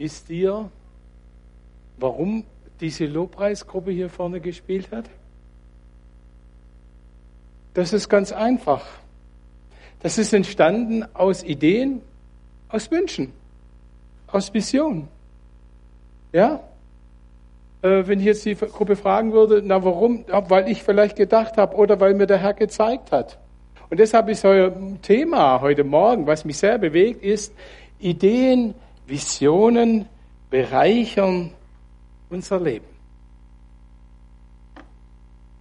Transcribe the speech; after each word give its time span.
Wisst 0.00 0.30
ihr, 0.30 0.70
warum 1.98 2.44
diese 2.80 3.04
Lobpreisgruppe 3.04 3.90
hier 3.90 4.08
vorne 4.08 4.40
gespielt 4.40 4.90
hat? 4.92 5.04
Das 7.74 7.92
ist 7.92 8.08
ganz 8.08 8.32
einfach. 8.32 8.82
Das 10.02 10.16
ist 10.16 10.32
entstanden 10.32 11.04
aus 11.12 11.42
Ideen, 11.42 12.00
aus 12.70 12.90
Wünschen, 12.90 13.34
aus 14.26 14.54
Visionen. 14.54 15.06
Ja? 16.32 16.60
Äh, 17.82 18.04
wenn 18.06 18.20
ich 18.20 18.24
jetzt 18.24 18.46
die 18.46 18.54
Gruppe 18.54 18.96
fragen 18.96 19.34
würde, 19.34 19.60
na 19.62 19.84
warum? 19.84 20.24
Weil 20.30 20.70
ich 20.70 20.82
vielleicht 20.82 21.16
gedacht 21.16 21.58
habe 21.58 21.76
oder 21.76 22.00
weil 22.00 22.14
mir 22.14 22.26
der 22.26 22.38
Herr 22.38 22.54
gezeigt 22.54 23.12
hat. 23.12 23.38
Und 23.90 24.00
deshalb 24.00 24.30
ist 24.30 24.46
euer 24.46 24.74
Thema 25.02 25.60
heute 25.60 25.84
Morgen, 25.84 26.26
was 26.26 26.46
mich 26.46 26.56
sehr 26.56 26.78
bewegt, 26.78 27.22
ist 27.22 27.52
Ideen, 27.98 28.74
Visionen 29.10 30.06
bereichern 30.48 31.50
unser 32.30 32.60
Leben. 32.60 32.86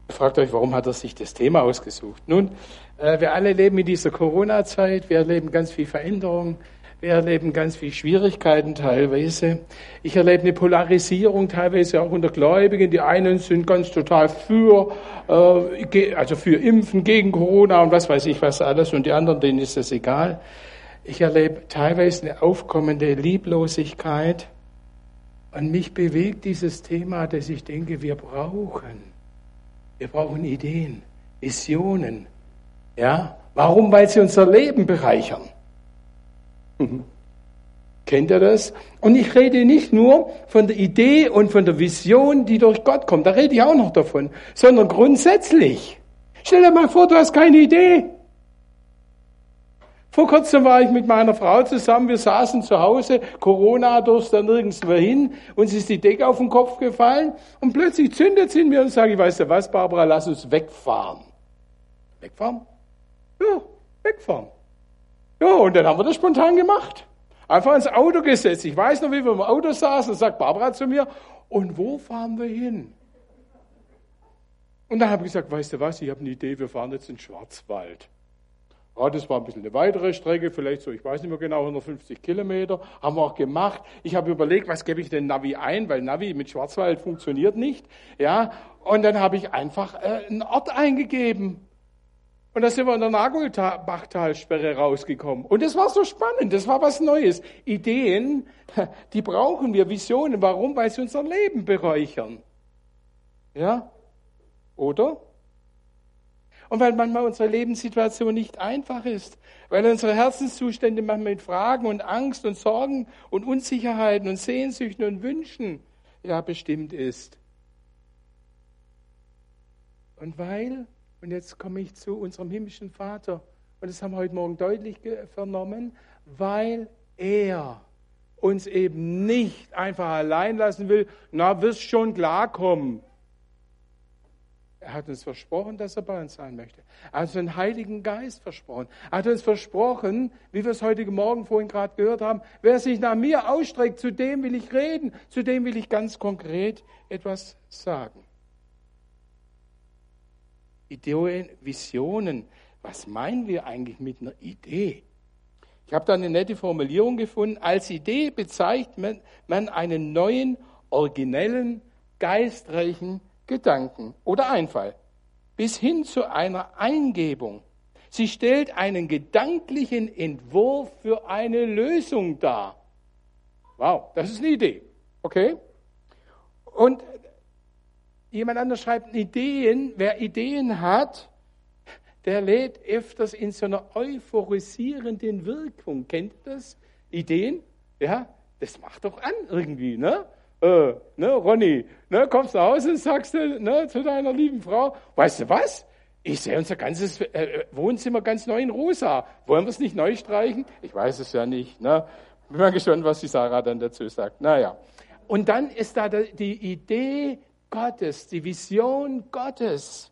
Fragt 0.10 0.40
euch, 0.40 0.54
warum 0.54 0.74
hat 0.74 0.88
er 0.88 0.94
sich 0.94 1.16
das 1.16 1.34
Thema 1.34 1.62
ausgesucht? 1.62 2.22
Nun, 2.28 2.52
äh, 2.98 3.20
wir 3.20 3.34
alle 3.34 3.54
leben 3.54 3.78
in 3.78 3.86
dieser 3.86 4.12
Corona-Zeit, 4.12 5.10
wir 5.10 5.18
erleben 5.18 5.52
ganz 5.52 5.72
viel 5.72 5.86
Veränderung, 5.86 6.58
wir 7.02 7.12
erleben 7.14 7.54
ganz 7.54 7.78
viel 7.78 7.94
Schwierigkeiten 7.94 8.76
teilweise. 8.76 9.60
Ich 10.04 10.16
erlebe 10.18 10.44
eine 10.44 10.54
Polarisierung 10.54 11.48
teilweise 11.48 12.02
auch 12.02 12.12
unter 12.12 12.30
Gläubigen. 12.30 12.92
Die 12.92 13.00
einen 13.00 13.38
sind 13.38 13.66
ganz 13.66 13.92
total 13.92 14.28
für, 14.28 14.92
äh, 15.30 16.14
also 16.16 16.36
für 16.36 16.56
Impfen, 16.56 17.04
gegen 17.04 17.32
Corona 17.32 17.82
und 17.82 17.92
was 17.92 18.10
weiß 18.10 18.26
ich 18.26 18.42
was 18.42 18.62
alles 18.62 18.94
und 18.94 19.06
die 19.06 19.12
anderen, 19.12 19.40
denen 19.40 19.60
ist 19.60 19.78
das 19.78 19.92
egal. 19.92 20.42
Ich 21.04 21.22
erlebe 21.22 21.68
teilweise 21.68 22.24
eine 22.24 22.42
aufkommende 22.42 23.14
Lieblosigkeit 23.14 24.48
und 25.52 25.72
mich 25.72 25.94
bewegt 25.94 26.46
dieses 26.46 26.82
Thema, 26.84 27.28
dass 27.28 27.50
ich 27.50 27.64
denke, 27.64 28.02
wir 28.02 28.16
brauchen, 28.16 29.04
wir 29.98 30.08
brauchen 30.08 30.46
Ideen, 30.46 31.02
Visionen. 31.40 32.28
Ja? 32.96 33.38
Warum? 33.56 33.92
Weil 33.92 34.08
sie 34.08 34.20
unser 34.20 34.50
Leben 34.50 34.86
bereichern. 34.86 35.42
Mhm. 36.78 37.04
Kennt 38.06 38.32
ihr 38.32 38.40
das? 38.40 38.74
Und 39.02 39.16
ich 39.16 39.36
rede 39.36 39.66
nicht 39.66 39.94
nur 39.94 40.32
von 40.48 40.68
der 40.68 40.78
Idee 40.78 41.30
und 41.30 41.52
von 41.52 41.66
der 41.66 41.78
Vision, 41.78 42.46
die 42.46 42.58
durch 42.58 42.84
Gott 42.84 43.06
kommt, 43.06 43.28
da 43.28 43.32
rede 43.32 43.54
ich 43.54 43.62
auch 43.62 43.76
noch 43.76 43.92
davon, 43.92 44.32
sondern 44.56 44.88
grundsätzlich. 44.88 46.00
Stell 46.44 46.64
dir 46.64 46.72
mal 46.72 46.90
vor, 46.90 47.08
du 47.08 47.16
hast 47.16 47.34
keine 47.34 47.58
Idee. 47.58 48.06
Vor 50.12 50.28
kurzem 50.28 50.64
war 50.64 50.82
ich 50.82 50.90
mit 50.90 51.06
meiner 51.06 51.36
Frau 51.36 51.62
zusammen, 51.64 52.08
wir 52.08 52.18
saßen 52.18 52.64
zu 52.64 52.80
Hause, 52.80 53.22
Corona 53.40 54.02
durfte 54.02 54.38
da 54.38 54.44
nirgends 54.44 54.84
mehr 54.84 54.98
hin, 54.98 55.34
uns 55.56 55.72
ist 55.74 55.88
die 55.88 56.02
Decke 56.02 56.28
auf 56.28 56.38
den 56.38 56.50
Kopf 56.50 56.80
gefallen 56.80 57.34
und 57.60 57.74
plötzlich 57.74 58.14
zündet 58.16 58.52
sie 58.52 58.62
in 58.62 58.70
mir 58.70 58.82
und 58.82 58.90
sagt, 58.90 59.10
ich 59.12 59.18
weiß 59.18 59.38
ja 59.38 59.50
was, 59.50 59.70
Barbara, 59.70 60.06
lass 60.06 60.28
uns 60.28 60.50
wegfahren. 60.50 61.20
Wegfahren? 62.22 62.62
Ja, 63.40 63.62
wegfahren. 64.02 64.48
Ja, 65.40 65.54
und 65.54 65.76
dann 65.76 65.86
haben 65.86 66.00
wir 66.00 66.04
das 66.04 66.16
spontan 66.16 66.56
gemacht. 66.56 67.06
Einfach 67.48 67.76
ins 67.76 67.88
Auto 67.88 68.22
gesetzt. 68.22 68.66
Ich 68.66 68.76
weiß 68.76 69.02
noch, 69.02 69.12
wie 69.12 69.24
wir 69.24 69.32
im 69.32 69.42
Auto 69.42 69.72
saßen, 69.72 70.14
sagt 70.16 70.38
Barbara 70.40 70.74
zu 70.74 70.88
mir, 70.88 71.08
und 71.50 71.78
wo 71.78 71.98
fahren 71.98 72.38
wir 72.38 72.48
hin? 72.48 72.94
Und 74.88 75.00
dann 75.00 75.10
habe 75.10 75.26
ich 75.26 75.34
gesagt, 75.34 75.52
weißt 75.52 75.74
du 75.74 75.80
was, 75.80 76.02
ich 76.02 76.10
habe 76.10 76.20
eine 76.20 76.30
Idee, 76.30 76.58
wir 76.58 76.68
fahren 76.68 76.92
jetzt 76.92 77.10
in 77.10 77.16
den 77.16 77.22
Schwarzwald. 77.22 78.10
Ja, 79.00 79.10
das 79.10 79.30
war 79.30 79.38
ein 79.38 79.46
bisschen 79.46 79.62
eine 79.62 79.74
weitere 79.74 80.14
Strecke, 80.14 80.52
vielleicht 80.52 80.82
so, 80.82 80.92
ich 80.92 81.06
weiß 81.06 81.22
nicht 81.22 81.30
mehr 81.30 81.40
genau, 81.40 81.62
150 81.62 82.22
Kilometer. 82.22 82.82
Haben 83.02 83.16
wir 83.16 83.22
auch 83.22 83.36
gemacht. 83.36 83.82
Ich 84.04 84.14
habe 84.14 84.30
überlegt, 84.30 84.68
was 84.68 84.84
gebe 84.84 85.00
ich 85.00 85.10
denn 85.10 85.26
Navi 85.26 85.56
ein, 85.56 85.88
weil 85.88 86.02
Navi 86.02 86.34
mit 86.34 86.50
Schwarzwald 86.50 87.00
funktioniert 87.00 87.56
nicht. 87.56 87.86
Ja, 88.18 88.52
und 88.84 89.04
dann 89.04 89.18
habe 89.18 89.38
ich 89.38 89.54
einfach 89.54 89.96
äh, 89.96 90.26
einen 90.28 90.44
Ort 90.44 90.76
eingegeben. 90.76 91.66
Und 92.54 92.62
da 92.62 92.70
sind 92.70 92.88
wir 92.88 92.96
in 92.96 93.00
der 93.00 93.10
Nagelbachtalsperre 93.10 94.76
rausgekommen. 94.76 95.46
Und 95.46 95.62
das 95.62 95.76
war 95.78 95.88
so 95.88 96.04
spannend, 96.04 96.52
das 96.52 96.68
war 96.68 96.82
was 96.82 97.00
Neues. 97.00 97.42
Ideen, 97.64 98.48
die 99.14 99.22
brauchen 99.22 99.74
wir, 99.74 99.88
Visionen. 99.88 100.42
Warum? 100.42 100.76
Weil 100.76 100.90
sie 100.90 101.00
unser 101.00 101.24
Leben 101.24 101.64
beräuchern. 101.64 102.44
Ja? 103.54 103.94
Oder? 104.76 105.22
Und 106.70 106.80
weil 106.80 106.94
manchmal 106.94 107.26
unsere 107.26 107.50
Lebenssituation 107.50 108.34
nicht 108.34 108.60
einfach 108.60 109.06
ist, 109.06 109.38
weil 109.70 109.86
unsere 109.86 110.14
Herzenszustände 110.14 111.02
manchmal 111.02 111.34
mit 111.34 111.42
Fragen 111.42 111.88
und 111.88 112.02
Angst 112.02 112.46
und 112.46 112.58
Sorgen 112.58 113.08
und 113.30 113.44
Unsicherheiten 113.44 114.30
und 114.30 114.38
Sehnsüchten 114.38 115.06
und 115.06 115.24
Wünschen 115.24 115.82
ja 116.24 116.42
bestimmt 116.42 116.94
ist. 116.94 117.38
Und 120.16 120.38
weil 120.38 120.88
und 121.22 121.32
jetzt 121.32 121.58
komme 121.58 121.82
ich 121.82 121.96
zu 121.96 122.18
unserem 122.18 122.50
himmlischen 122.50 122.90
Vater. 122.90 123.42
Und 123.82 123.90
das 123.90 124.02
haben 124.02 124.12
wir 124.12 124.18
heute 124.18 124.36
Morgen 124.36 124.58
deutlich 124.58 124.98
vernommen, 125.34 125.96
weil 126.26 126.90
er 127.18 127.82
uns 128.38 128.68
eben 128.68 129.26
nicht 129.26 129.74
einfach 129.74 130.10
allein 130.10 130.58
lassen 130.58 130.88
will, 130.88 131.08
na, 131.32 131.62
wirst 131.62 131.82
schon 131.82 132.14
klarkommen. 132.14 133.02
Er 134.90 134.94
hat 134.94 135.08
uns 135.08 135.24
versprochen, 135.24 135.78
dass 135.78 135.96
er 135.98 136.02
bei 136.02 136.20
uns 136.20 136.34
sein 136.34 136.56
möchte. 136.56 136.82
Er 137.12 137.20
hat 137.20 137.28
uns 137.28 137.34
den 137.34 137.56
Heiligen 137.56 138.02
Geist 138.02 138.42
versprochen. 138.42 138.88
Er 139.12 139.20
hat 139.20 139.28
uns 139.28 139.44
versprochen, 139.44 140.32
wie 140.52 140.64
wir 140.64 140.72
es 140.72 140.82
heute 140.82 141.06
Morgen 141.06 141.46
vorhin 141.46 141.68
gerade 141.68 141.94
gehört 141.96 142.22
haben, 142.22 142.42
wer 142.64 142.80
sich 142.80 143.00
nach 143.00 143.14
mir 143.14 143.52
ausstreckt, 143.52 144.00
zu 144.00 144.12
dem 144.12 144.42
will 144.42 144.56
ich 144.56 144.74
reden, 144.74 145.14
zu 145.30 145.44
dem 145.44 145.64
will 145.64 145.78
ich 145.78 145.90
ganz 145.90 146.18
konkret 146.18 146.84
etwas 147.08 147.56
sagen. 147.68 148.26
Ideen, 150.88 151.50
Visionen. 151.62 152.48
Was 152.82 153.06
meinen 153.06 153.48
wir 153.48 153.68
eigentlich 153.68 154.00
mit 154.00 154.22
einer 154.22 154.34
Idee? 154.40 155.04
Ich 155.86 155.94
habe 155.94 156.06
da 156.06 156.16
eine 156.16 156.32
nette 156.32 156.56
Formulierung 156.56 157.16
gefunden. 157.16 157.60
Als 157.60 157.92
Idee 157.92 158.32
bezeichnet 158.32 159.22
man 159.46 159.70
einen 159.70 160.14
neuen, 160.14 160.58
originellen, 160.90 161.84
geistreichen 162.18 163.22
Gedanken 163.50 164.14
oder 164.24 164.50
Einfall 164.50 164.96
bis 165.58 165.78
hin 165.78 166.06
zu 166.06 166.30
einer 166.30 166.78
Eingebung. 166.78 167.62
Sie 168.10 168.30
stellt 168.30 168.78
einen 168.78 169.10
gedanklichen 169.10 170.08
Entwurf 170.08 170.90
für 171.02 171.28
eine 171.28 171.66
Lösung 171.66 172.40
dar. 172.40 172.78
Wow, 173.78 174.14
das 174.16 174.30
ist 174.32 174.40
eine 174.40 174.50
Idee. 174.50 174.82
Okay? 175.22 175.58
Und 176.64 177.04
Jemand 178.32 178.60
anders 178.60 178.82
schreibt 178.82 179.16
Ideen. 179.16 179.94
Wer 179.96 180.22
Ideen 180.22 180.80
hat, 180.80 181.30
der 182.26 182.42
lädt 182.42 182.80
öfters 182.86 183.34
in 183.34 183.52
so 183.52 183.66
einer 183.66 183.96
euphorisierenden 183.96 185.46
Wirkung. 185.46 186.08
Kennt 186.08 186.34
ihr 186.46 186.54
das? 186.54 186.78
Ideen? 187.10 187.64
Ja, 188.00 188.30
das 188.60 188.80
macht 188.80 189.04
doch 189.04 189.20
an 189.22 189.34
irgendwie, 189.50 189.98
ne? 189.98 190.26
Äh, 190.62 190.94
ne, 191.16 191.34
Ronny, 191.34 191.86
ne, 192.10 192.28
kommst 192.28 192.54
nach 192.54 192.64
Hause 192.64 192.92
und 192.92 192.98
sagst 192.98 193.34
du 193.34 193.60
ne, 193.60 193.88
zu 193.88 194.04
deiner 194.04 194.34
lieben 194.34 194.62
Frau, 194.62 194.96
weißt 195.16 195.42
du 195.42 195.50
was? 195.50 195.86
Ich 196.22 196.42
sehe 196.42 196.58
unser 196.58 196.76
ganzes 196.76 197.22
äh, 197.22 197.66
Wohnzimmer 197.72 198.22
ganz 198.22 198.46
neu 198.46 198.62
in 198.62 198.70
rosa. 198.70 199.26
Wollen 199.46 199.66
wir 199.66 199.70
es 199.70 199.80
nicht 199.80 199.96
neu 199.96 200.16
streichen? 200.16 200.66
Ich 200.82 200.94
weiß 200.94 201.20
es 201.20 201.32
ja 201.32 201.46
nicht. 201.46 201.80
Ne? 201.80 202.06
Bin 202.50 202.60
mal 202.60 202.72
gespannt, 202.72 203.06
was 203.06 203.22
die 203.22 203.28
Sarah 203.28 203.62
dann 203.62 203.80
dazu 203.80 204.08
sagt. 204.10 204.42
Naja. 204.42 204.76
Und 205.28 205.48
dann 205.48 205.70
ist 205.70 205.96
da 205.96 206.10
die 206.10 206.72
Idee 206.72 207.40
Gottes, 207.70 208.28
die 208.28 208.44
Vision 208.44 209.32
Gottes. 209.32 210.12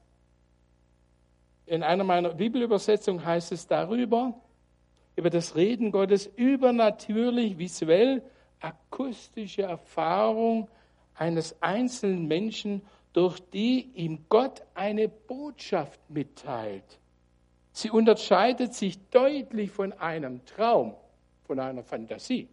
In 1.66 1.84
einer 1.84 2.06
meiner 2.06 2.30
Bibelübersetzungen 2.30 3.26
heißt 3.26 3.52
es 3.52 3.68
darüber, 3.68 4.34
über 5.18 5.30
das 5.30 5.56
Reden 5.56 5.92
Gottes, 5.92 6.28
übernatürlich, 6.28 7.58
visuell, 7.58 8.22
akustische 8.60 9.64
Erfahrung 9.64 10.70
eines 11.16 11.62
einzelnen 11.62 12.28
Menschen, 12.28 12.82
durch 13.14 13.40
die 13.40 13.90
ihm 13.96 14.26
Gott 14.30 14.62
eine 14.76 15.08
Botschaft 15.08 16.00
mitteilt. 16.10 17.00
Sie 17.72 17.90
unterscheidet 17.90 18.74
sich 18.74 19.00
deutlich 19.10 19.72
von 19.72 19.94
einem 19.94 20.46
Traum, 20.46 20.96
von 21.46 21.60
einer 21.60 21.84
Fantasie. 21.84 22.48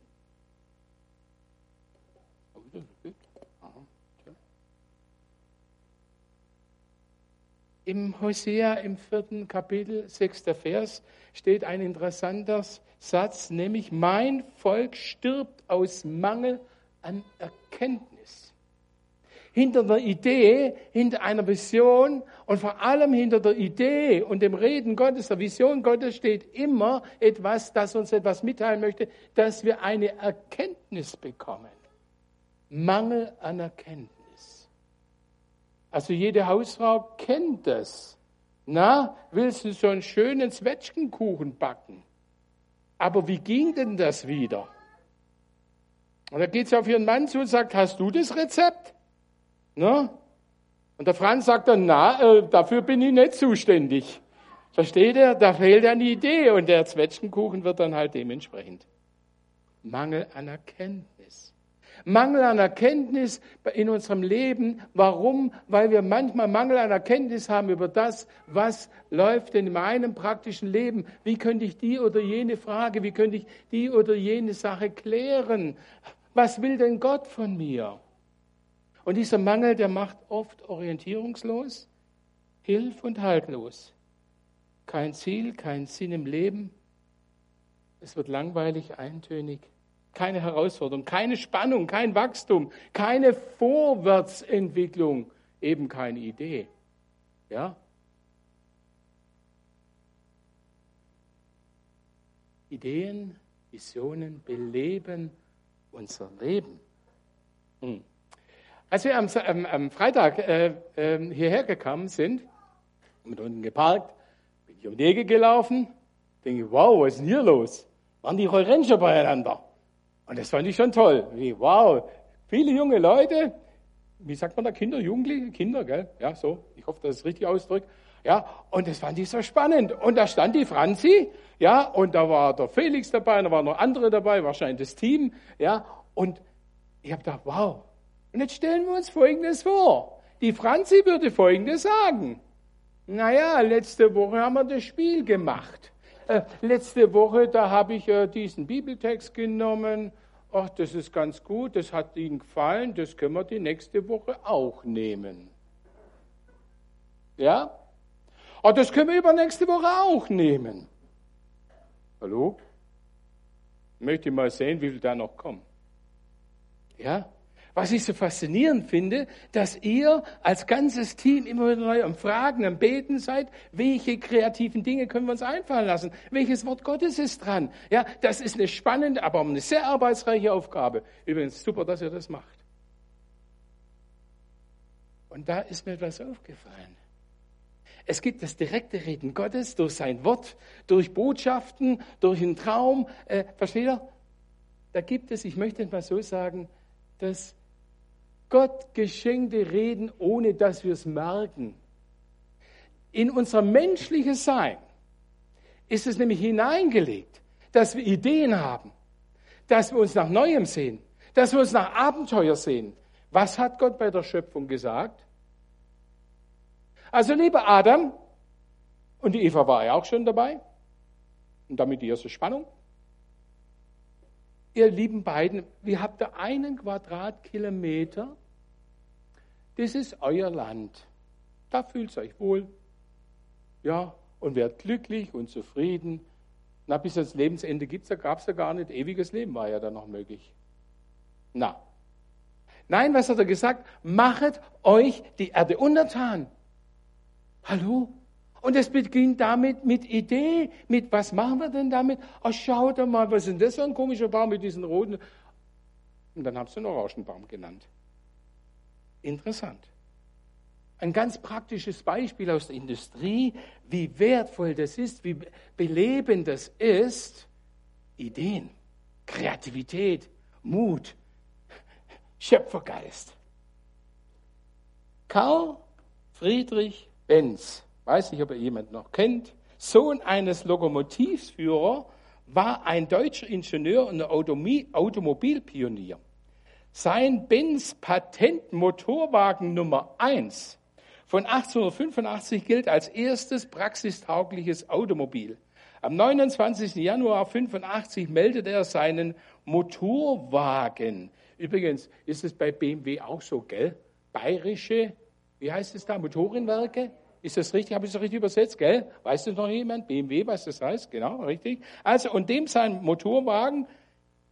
Im 7.87 8.19
Hosea 8.21 8.75
im 8.75 8.97
vierten 8.97 9.47
Kapitel, 9.47 10.09
sechster 10.09 10.55
Vers, 10.55 11.03
steht 11.35 11.65
ein 11.65 11.83
interessanter 11.83 12.65
Satz, 13.05 13.51
nämlich 13.51 13.93
mein 13.93 14.45
Volk 14.57 14.97
stirbt 14.97 15.63
aus 15.69 16.05
Mangel 16.05 16.59
an 17.03 17.23
Erkenntnis. 17.39 18.55
hinter 19.55 19.85
der 19.85 19.99
Idee, 19.99 20.75
hinter 20.93 21.23
einer 21.23 21.47
Vision 21.47 22.25
und 22.47 22.59
vor 22.59 22.81
allem 22.81 23.13
hinter 23.13 23.39
der 23.39 23.57
Idee 23.57 24.21
und 24.21 24.41
dem 24.41 24.55
Reden 24.55 24.97
Gottes, 24.97 25.29
der 25.29 25.39
Vision 25.39 25.83
Gottes 25.85 26.17
steht 26.17 26.55
immer 26.55 27.05
etwas, 27.21 27.73
das 27.73 27.95
uns 27.95 28.13
etwas 28.13 28.43
mitteilen 28.43 28.81
möchte, 28.81 29.09
dass 29.37 29.63
wir 29.63 29.81
eine 29.81 30.17
Erkenntnis 30.19 31.17
bekommen. 31.17 31.71
Mangel 32.69 33.33
an 33.41 33.61
Erkenntnis. 33.61 34.69
Also 35.93 36.13
jede 36.13 36.49
Hausfrau 36.49 37.11
kennt 37.17 37.69
das. 37.69 38.19
Na, 38.67 39.17
willst 39.31 39.65
du 39.65 39.73
so 39.73 39.89
einen 39.89 40.03
schönen 40.03 40.51
Zwetschgenkuchen 40.51 41.57
backen? 41.57 42.03
Aber 42.99 43.27
wie 43.29 43.39
ging 43.39 43.75
denn 43.75 43.97
das 43.97 44.27
wieder? 44.27 44.69
Und 46.31 46.41
da 46.41 46.47
geht 46.47 46.69
sie 46.69 46.77
auf 46.77 46.89
ihren 46.89 47.05
Mann 47.05 47.29
zu 47.29 47.41
und 47.41 47.47
sagt, 47.47 47.75
hast 47.75 48.01
du 48.01 48.11
das 48.11 48.35
Rezept? 48.37 48.95
Ne? 49.77 50.11
Und 50.97 51.07
der 51.07 51.15
Franz 51.15 51.47
sagt 51.47 51.69
dann, 51.69 51.87
na, 51.87 52.21
äh, 52.21 52.49
dafür 52.49 52.83
bin 52.83 53.03
ich 53.03 53.13
nicht 53.13 53.35
zuständig. 53.35 54.21
Versteht 54.73 55.17
er? 55.17 55.37
Da 55.37 55.55
fehlt 55.55 55.87
eine 55.87 56.03
Idee 56.03 56.51
und 56.51 56.69
der 56.69 56.85
Zwetschgenkuchen 56.85 57.63
wird 57.63 57.79
dann 57.79 57.95
halt 57.95 58.15
dementsprechend. 58.15 58.87
Mangel 59.83 60.27
an 60.35 60.49
Erkenntnis. 60.49 61.54
Mangel 62.05 62.43
an 62.43 62.59
Erkenntnis 62.59 63.41
in 63.75 63.89
unserem 63.89 64.23
Leben. 64.23 64.83
Warum? 64.95 65.53
Weil 65.69 65.91
wir 65.91 66.03
manchmal 66.03 66.49
Mangel 66.49 66.79
an 66.79 66.91
Erkenntnis 66.91 67.49
haben 67.49 67.69
über 67.71 67.89
das, 67.89 68.27
was 68.47 68.91
läuft 69.11 69.55
in 69.55 69.73
meinem 69.73 70.15
praktischen 70.15 70.71
Leben. 70.71 71.07
Wie 71.23 71.37
könnte 71.37 71.65
ich 71.65 71.77
die 71.77 71.99
oder 71.99 72.21
jene 72.21 72.57
Frage, 72.57 73.03
wie 73.03 73.13
könnte 73.13 73.37
ich 73.37 73.47
die 73.71 73.91
oder 73.91 74.15
jene 74.15 74.55
Sache 74.55 74.91
klären? 74.91 75.77
Was 76.35 76.61
will 76.61 76.77
denn 76.79 77.01
Gott 77.01 77.27
von 77.27 77.57
mir? 77.57 78.01
Und 79.05 79.17
dieser 79.17 79.39
Mangel, 79.39 79.75
der 79.75 79.89
macht 79.89 80.17
oft 80.29 80.69
orientierungslos, 80.69 81.89
hilf- 82.63 83.05
und 83.05 83.21
haltlos. 83.21 83.93
Kein 84.87 85.13
Ziel, 85.13 85.55
kein 85.55 85.87
Sinn 85.87 86.13
im 86.13 86.27
Leben. 86.27 86.71
Es 88.01 88.17
wird 88.17 88.29
langweilig, 88.29 88.99
eintönig. 88.99 89.61
Keine 90.15 90.41
Herausforderung, 90.41 91.05
keine 91.05 91.37
Spannung, 91.37 91.87
kein 91.87 92.15
Wachstum, 92.15 92.71
keine 92.93 93.35
Vorwärtsentwicklung, 93.35 95.31
eben 95.61 95.89
keine 95.89 96.21
Idee. 96.21 96.69
Ja? 97.51 97.77
Ideen, 102.71 103.37
Visionen 103.71 104.43
beleben 104.45 105.31
unser 105.93 106.31
Leben. 106.41 106.81
Hm. 107.81 108.03
Als 108.91 109.05
wir 109.05 109.19
am, 109.19 109.29
am, 109.29 109.67
am 109.67 109.91
Freitag 109.91 110.39
äh, 110.39 110.75
äh, 110.97 111.35
hierher 111.35 111.65
gekommen 111.65 112.09
sind, 112.09 112.43
mit 113.25 113.41
unten 113.41 113.63
geparkt, 113.63 114.13
bin 114.67 114.77
ich 114.79 114.87
um 114.87 114.97
die 114.97 115.05
Ecke 115.05 115.25
gelaufen, 115.25 115.89
denke, 116.45 116.71
wow, 116.71 117.01
was 117.01 117.15
ist 117.15 117.21
denn 117.21 117.27
hier 117.27 117.43
los? 117.43 117.87
Waren 118.23 118.37
die 118.37 118.47
Rollrennchen 118.47 118.99
beieinander? 118.99 119.64
Und 120.27 120.39
das 120.39 120.51
fand 120.51 120.67
ich 120.67 120.77
schon 120.77 120.93
toll. 120.93 121.27
Wie, 121.35 121.59
wow, 121.59 122.11
viele 122.47 122.73
junge 122.73 122.99
Leute, 122.99 123.53
wie 124.19 124.35
sagt 124.35 124.57
man 124.57 124.65
da, 124.65 124.73
Kinder, 124.73 124.99
Jugendliche, 124.99 125.51
Kinder, 125.51 125.85
gell? 125.85 126.09
Ja, 126.19 126.35
so, 126.35 126.65
ich 126.77 126.87
hoffe, 126.87 127.01
das 127.03 127.17
ist 127.17 127.25
richtig 127.25 127.47
ausdrückt. 127.47 127.89
Ja, 128.25 128.47
und 128.71 128.89
das 128.89 128.99
fand 128.99 129.19
ich 129.19 129.29
so 129.29 129.43
spannend. 129.43 129.93
Und 129.93 130.17
da 130.17 130.27
stand 130.27 130.57
die 130.57 130.65
Franzi, 130.65 131.29
ja, 131.59 131.83
und 131.83 132.15
da 132.15 132.29
war 132.29 132.57
der 132.57 132.69
Felix 132.69 133.11
dabei, 133.11 133.39
und 133.39 133.45
da 133.45 133.51
waren 133.51 133.67
noch 133.67 133.79
andere 133.79 134.09
dabei, 134.09 134.43
wahrscheinlich 134.43 134.79
das 134.79 134.97
Team, 134.97 135.35
ja, 135.59 135.85
und 136.15 136.41
ich 137.03 137.13
habe 137.13 137.23
gedacht, 137.23 137.41
wow. 137.45 137.83
Und 138.33 138.41
jetzt 138.41 138.55
stellen 138.55 138.87
wir 138.87 138.95
uns 138.95 139.11
Folgendes 139.11 139.63
vor. 139.63 140.21
Die 140.41 140.53
Franzi 140.53 141.03
würde 141.05 141.31
Folgendes 141.31 141.83
sagen. 141.83 142.41
Naja, 143.07 143.61
letzte 143.61 144.15
Woche 144.15 144.41
haben 144.41 144.55
wir 144.55 144.65
das 144.65 144.83
Spiel 144.83 145.25
gemacht. 145.25 145.93
Äh, 146.27 146.43
letzte 146.63 147.13
Woche, 147.13 147.49
da 147.49 147.69
habe 147.69 147.95
ich 147.95 148.09
äh, 148.09 148.27
diesen 148.27 148.67
Bibeltext 148.67 149.35
genommen. 149.35 150.11
Ach, 150.53 150.71
das 150.71 150.95
ist 150.95 151.13
ganz 151.13 151.43
gut, 151.43 151.77
das 151.77 151.93
hat 151.93 152.17
Ihnen 152.17 152.39
gefallen, 152.39 152.95
das 152.95 153.17
können 153.17 153.35
wir 153.35 153.45
die 153.45 153.59
nächste 153.59 154.09
Woche 154.09 154.37
auch 154.45 154.85
nehmen. 154.85 155.49
Ja? 157.37 157.79
Aber 158.63 158.73
das 158.73 158.91
können 158.91 159.11
wir 159.11 159.19
übernächste 159.19 159.67
Woche 159.67 159.87
auch 159.87 160.29
nehmen. 160.31 160.87
Hallo? 162.21 162.57
Möchte 163.99 164.31
mal 164.31 164.51
sehen, 164.51 164.81
wie 164.81 164.91
viel 164.91 165.01
da 165.01 165.15
noch 165.15 165.37
kommen. 165.37 165.61
Ja? 166.97 167.29
Was 167.75 167.91
ich 167.91 168.05
so 168.05 168.15
faszinierend 168.15 168.89
finde, 168.89 169.27
dass 169.51 169.77
ihr 169.83 170.23
als 170.43 170.69
ganzes 170.69 171.17
Team 171.17 171.45
immer 171.45 171.73
wieder 171.73 171.81
neu 171.81 172.05
am 172.05 172.15
Fragen, 172.15 172.65
am 172.65 172.79
Beten 172.79 173.19
seid, 173.19 173.49
welche 173.73 174.19
kreativen 174.19 174.85
Dinge 174.85 175.09
können 175.09 175.27
wir 175.27 175.33
uns 175.33 175.43
einfallen 175.43 175.87
lassen? 175.87 176.13
Welches 176.31 176.65
Wort 176.65 176.85
Gottes 176.85 177.19
ist 177.19 177.45
dran? 177.45 177.73
Ja, 177.91 178.07
das 178.21 178.41
ist 178.41 178.55
eine 178.55 178.69
spannende, 178.69 179.25
aber 179.25 179.41
eine 179.41 179.61
sehr 179.61 179.87
arbeitsreiche 179.87 180.53
Aufgabe. 180.53 181.03
Übrigens, 181.27 181.65
super, 181.65 181.85
dass 181.85 182.01
ihr 182.01 182.11
das 182.11 182.29
macht. 182.29 182.59
Und 185.29 185.49
da 185.49 185.59
ist 185.59 185.85
mir 185.85 185.95
etwas 185.95 186.21
aufgefallen. 186.21 186.97
Es 188.07 188.23
gibt 188.23 188.45
das 188.45 188.57
direkte 188.57 189.05
Reden 189.05 189.35
Gottes 189.35 189.75
durch 189.75 189.95
sein 189.95 190.25
Wort, 190.25 190.57
durch 190.87 191.13
Botschaften, 191.13 192.03
durch 192.21 192.41
einen 192.41 192.55
Traum. 192.55 193.09
Äh, 193.27 193.45
versteht 193.57 193.87
ihr? 193.87 194.09
Da 194.93 195.01
gibt 195.01 195.33
es, 195.33 195.45
ich 195.45 195.57
möchte 195.57 195.83
es 195.83 195.91
mal 195.91 196.03
so 196.03 196.21
sagen, 196.23 196.69
das 197.19 197.57
Gott 198.55 198.95
geschenkte 198.95 199.73
Reden, 199.73 200.13
ohne 200.17 200.55
dass 200.55 200.85
wir 200.85 200.93
es 200.93 201.05
merken. 201.05 201.75
In 203.11 203.29
unser 203.29 203.63
menschliches 203.63 204.45
Sein 204.45 204.79
ist 205.89 206.07
es 206.07 206.19
nämlich 206.19 206.39
hineingelegt, 206.39 207.43
dass 207.73 207.97
wir 207.97 208.07
Ideen 208.07 208.55
haben, 208.61 208.93
dass 209.67 209.91
wir 209.93 209.99
uns 209.99 210.15
nach 210.15 210.29
Neuem 210.29 210.67
sehen, 210.67 211.01
dass 211.35 211.53
wir 211.53 211.59
uns 211.59 211.73
nach 211.73 211.97
Abenteuer 211.97 212.55
sehen. 212.55 212.93
Was 213.33 213.59
hat 213.59 213.81
Gott 213.81 213.99
bei 213.99 214.13
der 214.13 214.23
Schöpfung 214.23 214.69
gesagt? 214.69 215.27
Also 217.11 217.35
lieber 217.35 217.67
Adam, 217.67 218.13
und 219.19 219.33
die 219.35 219.43
Eva 219.43 219.67
war 219.67 219.85
ja 219.85 219.95
auch 219.95 220.05
schon 220.05 220.25
dabei, 220.25 220.61
und 221.69 221.81
damit 221.81 222.03
die 222.03 222.09
erste 222.09 222.29
Spannung. 222.29 222.69
Ihr 224.75 224.93
lieben 224.93 225.25
beiden, 225.25 225.65
wir 225.83 226.01
habt 226.01 226.21
da 226.21 226.35
einen 226.37 226.77
Quadratkilometer, 226.77 228.37
das 229.77 229.95
ist 229.95 230.17
euer 230.21 230.51
Land. 230.51 231.07
Da 231.71 231.83
fühlt 231.83 232.17
euch 232.19 232.39
wohl. 232.39 232.67
Ja, 233.83 234.15
und 234.41 234.55
werdet 234.55 234.79
glücklich 234.79 235.35
und 235.35 235.51
zufrieden. 235.51 236.21
Na, 236.87 236.99
bis 236.99 237.17
ans 237.17 237.35
Lebensende 237.35 237.87
gibt's, 237.87 238.09
da 238.09 238.15
gab 238.15 238.39
es 238.39 238.47
ja 238.47 238.53
gar 238.53 238.75
nicht. 238.75 238.91
Ewiges 238.91 239.33
Leben 239.33 239.55
war 239.55 239.69
ja 239.69 239.81
dann 239.81 239.95
noch 239.95 240.07
möglich. 240.07 240.53
Na. 241.53 241.81
Nein, 242.89 243.15
was 243.15 243.29
hat 243.29 243.39
er 243.39 243.47
gesagt? 243.47 243.87
Machet 244.03 244.61
euch 244.83 245.23
die 245.39 245.49
Erde 245.49 245.79
untertan. 245.79 246.47
Hallo? 247.65 248.09
Und 248.61 248.77
es 248.77 248.89
beginnt 248.91 249.41
damit 249.41 249.85
mit 249.85 250.05
Idee, 250.07 250.71
mit 250.89 251.13
was 251.13 251.33
machen 251.33 251.59
wir 251.59 251.69
denn 251.69 251.91
damit? 251.91 252.19
Ach, 252.43 252.53
schaut 252.53 252.99
mal, 253.07 253.31
was 253.31 253.43
ist 253.43 253.49
denn 253.49 253.59
das 253.59 253.75
für 253.75 253.85
ein 253.85 253.95
komischer 253.95 254.29
Baum 254.29 254.51
mit 254.51 254.63
diesen 254.63 254.85
roten. 254.85 255.19
Und 256.35 256.45
dann 256.45 256.57
haben 256.57 256.69
sie 256.69 256.79
einen 256.79 256.87
Orangenbaum 256.87 257.47
genannt. 257.47 257.87
Interessant. 259.25 259.89
Ein 260.99 261.13
ganz 261.13 261.41
praktisches 261.41 262.03
Beispiel 262.03 262.51
aus 262.51 262.67
der 262.67 262.77
Industrie, 262.77 263.55
wie 263.89 264.19
wertvoll 264.19 264.75
das 264.75 264.99
ist, 264.99 265.25
wie 265.25 265.37
belebend 265.77 266.47
das 266.47 266.69
ist. 266.79 267.49
Ideen, 268.17 268.71
Kreativität, 269.27 270.29
Mut, 270.63 271.17
Schöpfergeist. 272.39 273.35
Karl 275.27 275.79
Friedrich 276.33 277.09
Benz, 277.27 277.83
weiß 278.05 278.31
nicht, 278.33 278.43
ob 278.43 278.51
ihr 278.51 278.59
jemand 278.59 278.93
noch 278.93 279.11
kennt, 279.11 279.55
Sohn 279.79 280.21
eines 280.21 280.65
Lokomotivführers, 280.65 282.05
war 282.47 282.85
ein 282.87 283.09
deutscher 283.09 283.47
Ingenieur 283.49 284.07
und 284.07 284.23
Automobilpionier. 284.23 286.21
Sein 286.97 287.49
Benz 287.49 287.93
Patent 287.97 288.73
Motorwagen 288.73 289.75
Nummer 289.75 290.15
1 290.19 290.79
von 291.27 291.45
1885 291.45 292.65
gilt 292.65 292.89
als 292.89 293.09
erstes 293.09 293.67
praxistaugliches 293.67 294.89
Automobil. 294.89 295.59
Am 296.03 296.15
29. 296.15 296.95
Januar 296.95 297.47
85 297.47 298.29
meldet 298.29 298.69
er 298.69 298.85
seinen 298.85 299.35
Motorwagen. 299.65 301.31
Übrigens 301.59 302.09
ist 302.27 302.45
es 302.45 302.53
bei 302.53 302.71
BMW 302.71 303.21
auch 303.21 303.43
so, 303.43 303.63
gell? 303.63 303.97
Bayerische 304.33 305.15
wie 305.59 305.73
heißt 305.73 305.97
es 305.97 306.07
da, 306.07 306.17
Motorenwerke? 306.17 307.11
Ist 307.43 307.57
das 307.57 307.75
richtig? 307.75 307.97
Habe 307.97 308.07
ich 308.07 308.13
das 308.13 308.23
richtig 308.23 308.37
übersetzt, 308.37 308.79
gell? 308.79 309.11
Weiß 309.25 309.45
das 309.45 309.57
noch 309.57 309.69
jemand? 309.69 310.07
BMW, 310.07 310.47
was 310.47 310.65
das 310.65 310.81
heißt? 310.81 311.11
Genau, 311.11 311.43
richtig. 311.43 311.83
Also, 312.05 312.31
und 312.31 312.49
dem 312.49 312.69
sein 312.69 313.03
Motorwagen, 313.03 313.89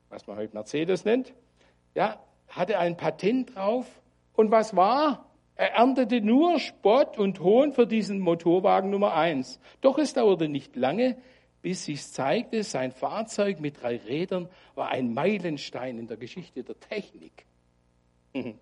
was 0.08 0.26
man 0.26 0.38
heute 0.38 0.54
Mercedes 0.54 1.04
nennt, 1.04 1.34
ja, 1.94 2.18
hatte 2.52 2.78
ein 2.78 2.96
Patent 2.96 3.56
drauf 3.56 3.86
Und 4.34 4.50
was 4.50 4.74
war? 4.74 5.26
Er 5.56 5.74
erntete 5.74 6.20
nur 6.20 6.58
Spott 6.58 7.18
und 7.18 7.40
Hohn 7.40 7.72
für 7.72 7.86
diesen 7.86 8.18
Motorwagen 8.18 8.90
Nummer 8.90 9.14
eins. 9.14 9.60
Doch 9.80 9.98
es 9.98 10.14
dauerte 10.14 10.48
nicht 10.48 10.76
lange, 10.76 11.16
bis 11.60 11.84
sich 11.84 12.04
zeigte, 12.04 12.64
sein 12.64 12.90
Fahrzeug 12.90 13.60
mit 13.60 13.82
drei 13.82 13.96
Rädern 13.96 14.48
war 14.74 14.88
ein 14.88 15.14
Meilenstein 15.14 15.98
in 15.98 16.08
der 16.08 16.16
Geschichte 16.16 16.64
der 16.64 16.80
Technik. 16.80 17.44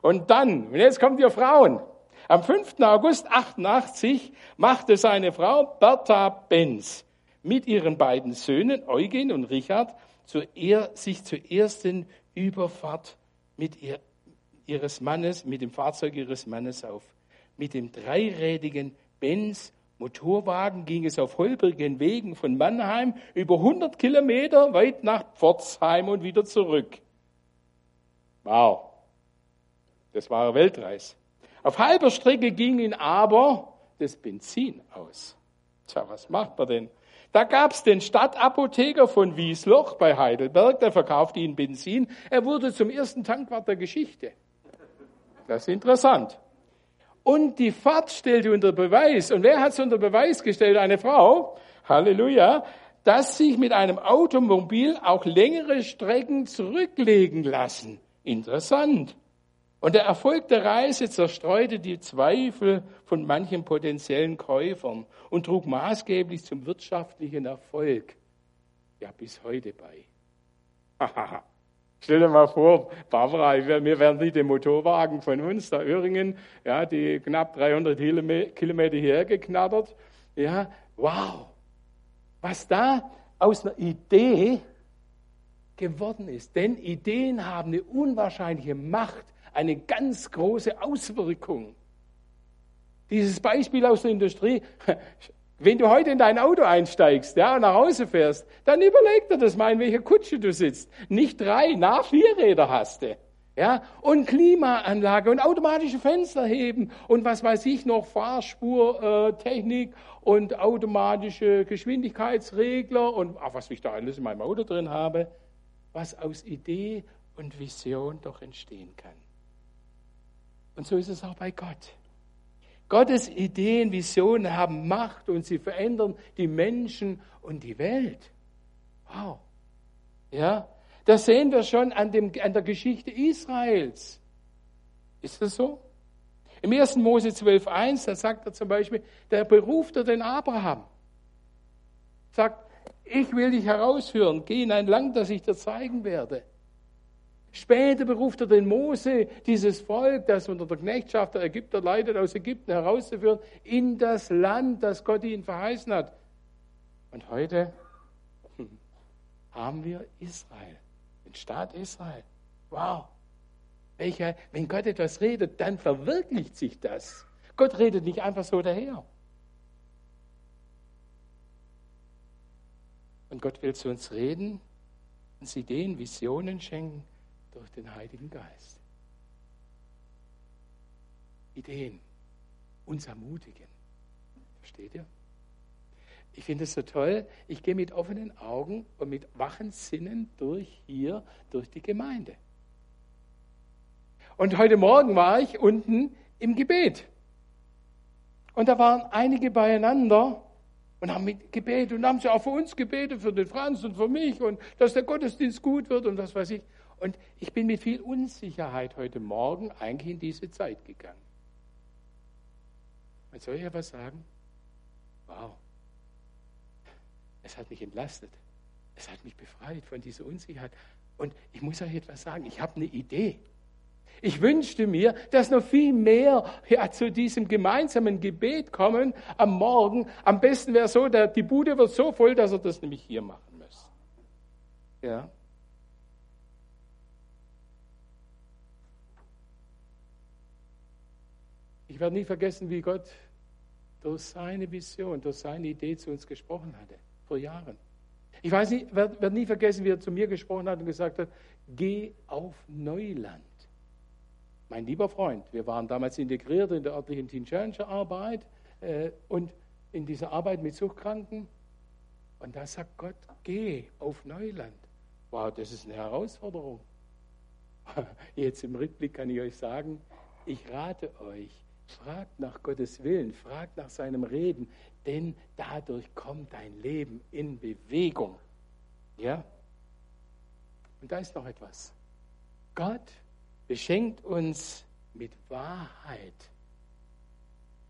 Und 0.00 0.30
dann, 0.30 0.68
und 0.68 0.76
jetzt 0.76 1.00
kommt 1.00 1.18
ihr 1.18 1.30
Frauen. 1.30 1.80
Am 2.28 2.44
5. 2.44 2.80
August 2.80 3.26
88 3.28 4.32
machte 4.56 4.96
seine 4.96 5.32
Frau 5.32 5.64
Bertha 5.64 6.28
Benz 6.28 7.04
mit 7.42 7.66
ihren 7.66 7.98
beiden 7.98 8.32
Söhnen 8.32 8.88
Eugen 8.88 9.32
und 9.32 9.44
Richard 9.44 9.94
zur 10.24 10.46
sich 10.94 11.24
zur 11.24 11.50
ersten 11.50 12.06
Überfahrt 12.34 13.17
mit 13.58 13.82
ihr, 13.82 14.00
ihres 14.66 15.02
Mannes, 15.02 15.44
mit 15.44 15.60
dem 15.60 15.70
Fahrzeug 15.70 16.14
ihres 16.14 16.46
Mannes 16.46 16.84
auf. 16.84 17.02
Mit 17.58 17.74
dem 17.74 17.92
dreirädigen 17.92 18.94
Benz 19.20 19.74
Motorwagen 19.98 20.84
ging 20.84 21.04
es 21.04 21.18
auf 21.18 21.38
holprigen 21.38 21.98
Wegen 21.98 22.36
von 22.36 22.56
Mannheim 22.56 23.14
über 23.34 23.56
100 23.56 23.98
Kilometer 23.98 24.72
weit 24.72 25.02
nach 25.02 25.24
Pforzheim 25.34 26.08
und 26.08 26.22
wieder 26.22 26.44
zurück. 26.44 27.00
Wow, 28.44 28.90
das 30.12 30.30
war 30.30 30.44
eine 30.44 30.54
Weltreise. 30.54 31.16
Auf 31.64 31.78
halber 31.78 32.10
Strecke 32.10 32.52
ging 32.52 32.78
ihn 32.78 32.94
aber 32.94 33.72
das 33.98 34.14
Benzin 34.14 34.80
aus. 34.94 35.36
Tja, 35.88 36.08
was 36.08 36.28
macht 36.30 36.56
man 36.56 36.68
denn? 36.68 36.90
Da 37.32 37.44
gab 37.44 37.72
es 37.72 37.82
den 37.82 38.00
Stadtapotheker 38.00 39.06
von 39.06 39.36
Wiesloch 39.36 39.94
bei 39.94 40.16
Heidelberg, 40.16 40.80
der 40.80 40.92
verkaufte 40.92 41.40
ihn 41.40 41.56
Benzin. 41.56 42.08
Er 42.30 42.44
wurde 42.44 42.72
zum 42.72 42.90
ersten 42.90 43.22
Tankwart 43.22 43.68
der 43.68 43.76
Geschichte. 43.76 44.32
Das 45.46 45.62
ist 45.62 45.68
interessant. 45.68 46.38
Und 47.22 47.58
die 47.58 47.70
Fahrt 47.70 48.10
stellte 48.10 48.52
unter 48.52 48.72
Beweis, 48.72 49.30
und 49.30 49.42
wer 49.42 49.60
hat 49.60 49.72
es 49.72 49.80
unter 49.80 49.98
Beweis 49.98 50.42
gestellt? 50.42 50.78
Eine 50.78 50.96
Frau, 50.96 51.58
Halleluja, 51.86 52.64
dass 53.04 53.36
sich 53.36 53.58
mit 53.58 53.72
einem 53.72 53.98
Automobil 53.98 54.96
auch 55.02 55.24
längere 55.26 55.82
Strecken 55.82 56.46
zurücklegen 56.46 57.42
lassen. 57.44 58.00
Interessant. 58.24 59.14
Und 59.80 59.94
der 59.94 60.02
Erfolg 60.04 60.48
der 60.48 60.64
Reise 60.64 61.08
zerstreute 61.08 61.78
die 61.78 62.00
Zweifel 62.00 62.82
von 63.04 63.24
manchen 63.24 63.64
potenziellen 63.64 64.36
Käufern 64.36 65.06
und 65.30 65.46
trug 65.46 65.66
maßgeblich 65.66 66.44
zum 66.44 66.66
wirtschaftlichen 66.66 67.46
Erfolg. 67.46 68.16
Ja, 69.00 69.10
bis 69.16 69.40
heute 69.44 69.72
bei. 69.72 70.04
Stell 72.00 72.18
dir 72.18 72.28
mal 72.28 72.48
vor, 72.48 72.90
Barbara, 73.08 73.56
wir 73.56 73.98
werden 74.00 74.18
nicht 74.18 74.34
den 74.34 74.48
Motorwagen 74.48 75.22
von 75.22 75.40
uns, 75.40 75.70
der 75.70 75.86
Öhringen, 75.86 76.36
ja, 76.64 76.84
die 76.84 77.20
knapp 77.20 77.54
300 77.54 77.96
Kilometer 78.56 78.96
hierher 78.96 79.24
geknattert. 79.24 79.94
Ja, 80.34 80.70
wow. 80.96 81.46
Was 82.40 82.66
da 82.66 83.08
aus 83.38 83.64
einer 83.64 83.78
Idee 83.78 84.60
geworden 85.76 86.28
ist. 86.28 86.56
Denn 86.56 86.76
Ideen 86.76 87.46
haben 87.46 87.72
eine 87.72 87.82
unwahrscheinliche 87.82 88.74
Macht 88.74 89.24
eine 89.58 89.74
ganz 89.74 90.30
große 90.30 90.80
Auswirkung. 90.80 91.74
Dieses 93.10 93.40
Beispiel 93.40 93.84
aus 93.84 94.02
der 94.02 94.12
Industrie, 94.12 94.62
wenn 95.58 95.78
du 95.78 95.88
heute 95.88 96.10
in 96.10 96.18
dein 96.18 96.38
Auto 96.38 96.62
einsteigst 96.62 97.36
ja, 97.36 97.56
und 97.56 97.62
nach 97.62 97.74
Hause 97.74 98.06
fährst, 98.06 98.46
dann 98.64 98.80
überleg 98.80 99.28
dir 99.28 99.36
das 99.36 99.56
mal, 99.56 99.72
in 99.72 99.80
welcher 99.80 99.98
Kutsche 99.98 100.38
du 100.38 100.52
sitzt. 100.52 100.88
Nicht 101.08 101.40
drei, 101.40 101.72
nach 101.72 102.04
vier 102.04 102.36
Räder 102.36 102.68
hast 102.68 103.02
du. 103.02 103.16
Ja, 103.56 103.82
und 104.00 104.28
Klimaanlage 104.28 105.32
und 105.32 105.40
automatische 105.40 105.98
Fenster 105.98 106.46
heben 106.46 106.92
und 107.08 107.24
was 107.24 107.42
weiß 107.42 107.66
ich 107.66 107.84
noch, 107.84 108.06
Fahrspurtechnik 108.06 109.90
äh, 109.90 109.94
und 110.20 110.56
automatische 110.60 111.64
Geschwindigkeitsregler 111.64 113.12
und 113.12 113.36
ach, 113.42 113.54
was 113.54 113.68
ich 113.72 113.80
da 113.80 113.90
alles 113.90 114.18
in 114.18 114.22
meinem 114.22 114.42
Auto 114.42 114.62
drin 114.62 114.88
habe, 114.88 115.26
was 115.92 116.16
aus 116.16 116.44
Idee 116.44 117.02
und 117.36 117.58
Vision 117.58 118.20
doch 118.22 118.40
entstehen 118.42 118.94
kann. 118.96 119.27
Und 120.78 120.86
so 120.86 120.96
ist 120.96 121.08
es 121.08 121.24
auch 121.24 121.34
bei 121.34 121.50
Gott. 121.50 121.92
Gottes 122.88 123.28
Ideen, 123.28 123.90
Visionen 123.90 124.56
haben 124.56 124.86
Macht 124.86 125.28
und 125.28 125.44
sie 125.44 125.58
verändern 125.58 126.14
die 126.36 126.46
Menschen 126.46 127.20
und 127.42 127.64
die 127.64 127.76
Welt. 127.78 128.30
Wow. 129.12 129.40
Ja, 130.30 130.68
das 131.04 131.26
sehen 131.26 131.50
wir 131.50 131.64
schon 131.64 131.92
an, 131.92 132.12
dem, 132.12 132.30
an 132.40 132.52
der 132.52 132.62
Geschichte 132.62 133.10
Israels. 133.10 134.20
Ist 135.20 135.42
das 135.42 135.56
so? 135.56 135.80
Im 136.62 136.70
1. 136.70 136.94
Mose 136.94 137.30
12.1, 137.30 138.06
da 138.06 138.14
sagt 138.14 138.46
er 138.46 138.52
zum 138.52 138.68
Beispiel, 138.68 139.02
da 139.30 139.42
beruft 139.42 139.96
er 139.96 140.04
den 140.04 140.22
Abraham. 140.22 140.84
Sagt, 142.30 142.70
ich 143.02 143.34
will 143.34 143.50
dich 143.50 143.64
herausführen, 143.64 144.44
geh 144.44 144.62
in 144.62 144.70
ein 144.70 144.86
Land, 144.86 145.16
das 145.16 145.28
ich 145.28 145.42
dir 145.42 145.56
zeigen 145.56 146.04
werde. 146.04 146.44
Später 147.58 148.04
beruft 148.04 148.40
er 148.40 148.46
den 148.46 148.68
Mose, 148.68 149.26
dieses 149.44 149.80
Volk, 149.80 150.26
das 150.28 150.48
unter 150.48 150.64
der 150.64 150.76
Knechtschaft 150.76 151.34
der 151.34 151.42
Ägypter 151.42 151.80
leidet, 151.80 152.16
aus 152.16 152.36
Ägypten 152.36 152.70
herauszuführen, 152.70 153.40
in 153.64 153.98
das 153.98 154.30
Land, 154.30 154.84
das 154.84 155.02
Gott 155.02 155.24
ihnen 155.24 155.42
verheißen 155.42 155.92
hat. 155.92 156.12
Und 157.10 157.28
heute 157.30 157.72
haben 159.50 159.82
wir 159.82 160.06
Israel, 160.20 160.76
den 161.26 161.34
Staat 161.34 161.74
Israel. 161.74 162.22
Wow. 162.70 163.06
Welcher, 163.96 164.36
wenn 164.52 164.68
Gott 164.68 164.86
etwas 164.86 165.20
redet, 165.20 165.60
dann 165.60 165.78
verwirklicht 165.78 166.56
sich 166.56 166.78
das. 166.78 167.26
Gott 167.56 167.76
redet 167.80 168.04
nicht 168.04 168.22
einfach 168.22 168.44
so 168.44 168.62
daher. 168.62 169.04
Und 173.30 173.42
Gott 173.42 173.60
will 173.62 173.74
zu 173.74 173.88
uns 173.88 174.12
reden, 174.12 174.60
uns 175.40 175.56
Ideen, 175.56 175.98
Visionen 175.98 176.60
schenken 176.60 177.02
durch 177.58 177.70
den 177.72 177.92
Heiligen 177.94 178.30
Geist. 178.30 178.80
Ideen, 181.54 181.98
uns 182.86 183.06
ermutigen. 183.06 183.66
Versteht 184.60 184.94
ihr? 184.94 185.04
Ich 186.34 186.44
finde 186.44 186.64
es 186.64 186.74
so 186.74 186.82
toll. 186.82 187.26
Ich 187.48 187.64
gehe 187.64 187.74
mit 187.74 187.90
offenen 187.90 188.36
Augen 188.38 188.86
und 188.98 189.08
mit 189.08 189.26
wachen 189.34 189.72
Sinnen 189.72 190.30
durch 190.36 190.82
hier, 190.86 191.24
durch 191.50 191.68
die 191.68 191.82
Gemeinde. 191.82 192.36
Und 194.36 194.56
heute 194.56 194.76
Morgen 194.76 195.16
war 195.16 195.40
ich 195.40 195.58
unten 195.58 196.14
im 196.38 196.54
Gebet. 196.54 197.08
Und 198.54 198.68
da 198.68 198.78
waren 198.78 199.02
einige 199.10 199.50
beieinander 199.50 200.44
und 201.00 201.12
haben 201.12 201.24
mit 201.24 201.50
gebetet 201.50 201.98
und 201.98 202.06
haben 202.06 202.20
sie 202.20 202.28
auch 202.28 202.42
für 202.42 202.50
uns 202.50 202.76
gebetet, 202.76 203.20
für 203.20 203.32
den 203.32 203.46
Franz 203.46 203.82
und 203.82 203.96
für 203.96 204.06
mich 204.06 204.40
und 204.40 204.60
dass 204.78 204.94
der 204.94 205.02
Gottesdienst 205.02 205.60
gut 205.60 205.90
wird 205.90 206.06
und 206.06 206.16
was 206.18 206.32
weiß 206.36 206.50
ich. 206.50 206.62
Und 207.00 207.18
ich 207.38 207.52
bin 207.52 207.66
mit 207.66 207.80
viel 207.80 208.00
Unsicherheit 208.00 208.96
heute 208.96 209.20
Morgen 209.20 209.70
eigentlich 209.72 210.10
in 210.10 210.18
diese 210.18 210.50
Zeit 210.50 210.84
gegangen. 210.84 211.20
Und 213.32 213.42
soll 213.42 213.56
ja 213.56 213.72
was 213.72 213.88
sagen? 213.88 214.24
Wow. 215.26 215.52
Es 217.42 217.56
hat 217.56 217.70
mich 217.70 217.82
entlastet. 217.82 218.30
Es 218.96 219.08
hat 219.08 219.24
mich 219.24 219.36
befreit 219.36 219.84
von 219.84 220.00
dieser 220.00 220.26
Unsicherheit. 220.26 220.72
Und 221.18 221.32
ich 221.52 221.62
muss 221.62 221.80
euch 221.82 221.94
etwas 221.94 222.22
sagen. 222.22 222.46
Ich 222.46 222.60
habe 222.60 222.76
eine 222.76 222.86
Idee. 222.86 223.38
Ich 224.20 224.40
wünschte 224.40 224.86
mir, 224.86 225.14
dass 225.30 225.50
noch 225.50 225.62
viel 225.62 225.92
mehr 225.92 226.44
ja, 226.68 226.90
zu 226.90 227.12
diesem 227.12 227.46
gemeinsamen 227.46 228.20
Gebet 228.20 228.72
kommen 228.72 229.14
am 229.36 229.50
Morgen. 229.50 230.08
Am 230.24 230.40
besten 230.40 230.74
wäre 230.74 230.88
so, 230.88 231.08
die 231.08 231.42
Bude 231.42 231.78
wird 231.78 231.90
so 231.90 232.12
voll, 232.12 232.34
dass 232.34 232.50
er 232.50 232.58
das 232.58 232.82
nämlich 232.82 233.02
hier 233.02 233.22
machen 233.22 233.58
muss. 233.58 233.90
Ja. 235.02 235.30
Ich 241.98 242.00
werde 242.00 242.14
nie 242.14 242.24
vergessen, 242.24 242.70
wie 242.70 242.80
Gott 242.80 243.10
durch 244.02 244.22
seine 244.22 244.70
Vision, 244.70 245.20
durch 245.20 245.38
seine 245.38 245.66
Idee 245.66 245.96
zu 245.96 246.12
uns 246.12 246.24
gesprochen 246.24 246.72
hatte, 246.80 246.94
vor 247.26 247.38
Jahren. 247.38 247.76
Ich 248.40 248.52
weiß 248.52 248.70
nicht, 248.70 248.94
werde 248.94 249.20
werd 249.20 249.32
nie 249.32 249.44
vergessen, 249.44 249.84
wie 249.84 249.88
er 249.88 249.98
zu 249.98 250.12
mir 250.12 250.28
gesprochen 250.28 250.68
hat 250.68 250.78
und 250.78 250.86
gesagt 250.86 251.18
hat, 251.18 251.28
geh 251.66 252.12
auf 252.28 252.54
Neuland. 252.68 253.42
Mein 254.68 254.86
lieber 254.86 255.08
Freund, 255.08 255.52
wir 255.52 255.66
waren 255.66 255.88
damals 255.88 256.18
integriert 256.18 256.70
in 256.70 256.84
der 256.84 256.92
örtlichen 256.92 257.26
Teen 257.26 257.44
Challenger 257.44 257.88
Arbeit 257.88 258.46
äh, 258.80 259.10
und 259.26 259.52
in 259.90 260.06
dieser 260.06 260.30
Arbeit 260.30 260.62
mit 260.62 260.76
Suchtkranken. 260.76 261.48
Und 262.38 262.54
da 262.54 262.64
sagt 262.64 262.96
Gott, 262.96 263.16
geh 263.42 263.88
auf 263.98 264.24
Neuland. 264.24 264.78
Wow, 265.32 265.52
das 265.52 265.72
ist 265.72 265.86
eine 265.86 265.94
Herausforderung. 265.94 266.78
Jetzt 268.36 268.62
im 268.62 268.76
Rückblick 268.76 269.14
kann 269.14 269.28
ich 269.30 269.40
euch 269.40 269.56
sagen, 269.56 270.00
ich 270.46 270.60
rate 270.70 271.10
euch, 271.20 271.64
Fragt 271.88 272.38
nach 272.38 272.62
Gottes 272.62 273.02
Willen, 273.02 273.32
fragt 273.32 273.78
nach 273.78 273.88
seinem 273.88 274.22
Reden, 274.22 274.70
denn 275.06 275.34
dadurch 275.56 276.14
kommt 276.14 276.52
dein 276.52 276.80
Leben 276.82 277.22
in 277.30 277.58
Bewegung. 277.58 278.38
Ja? 279.16 279.42
Und 281.00 281.10
da 281.10 281.18
ist 281.18 281.34
noch 281.34 281.46
etwas. 281.46 281.92
Gott 282.74 283.10
beschenkt 283.66 284.22
uns 284.22 284.84
mit 285.14 285.32
Wahrheit 285.48 286.50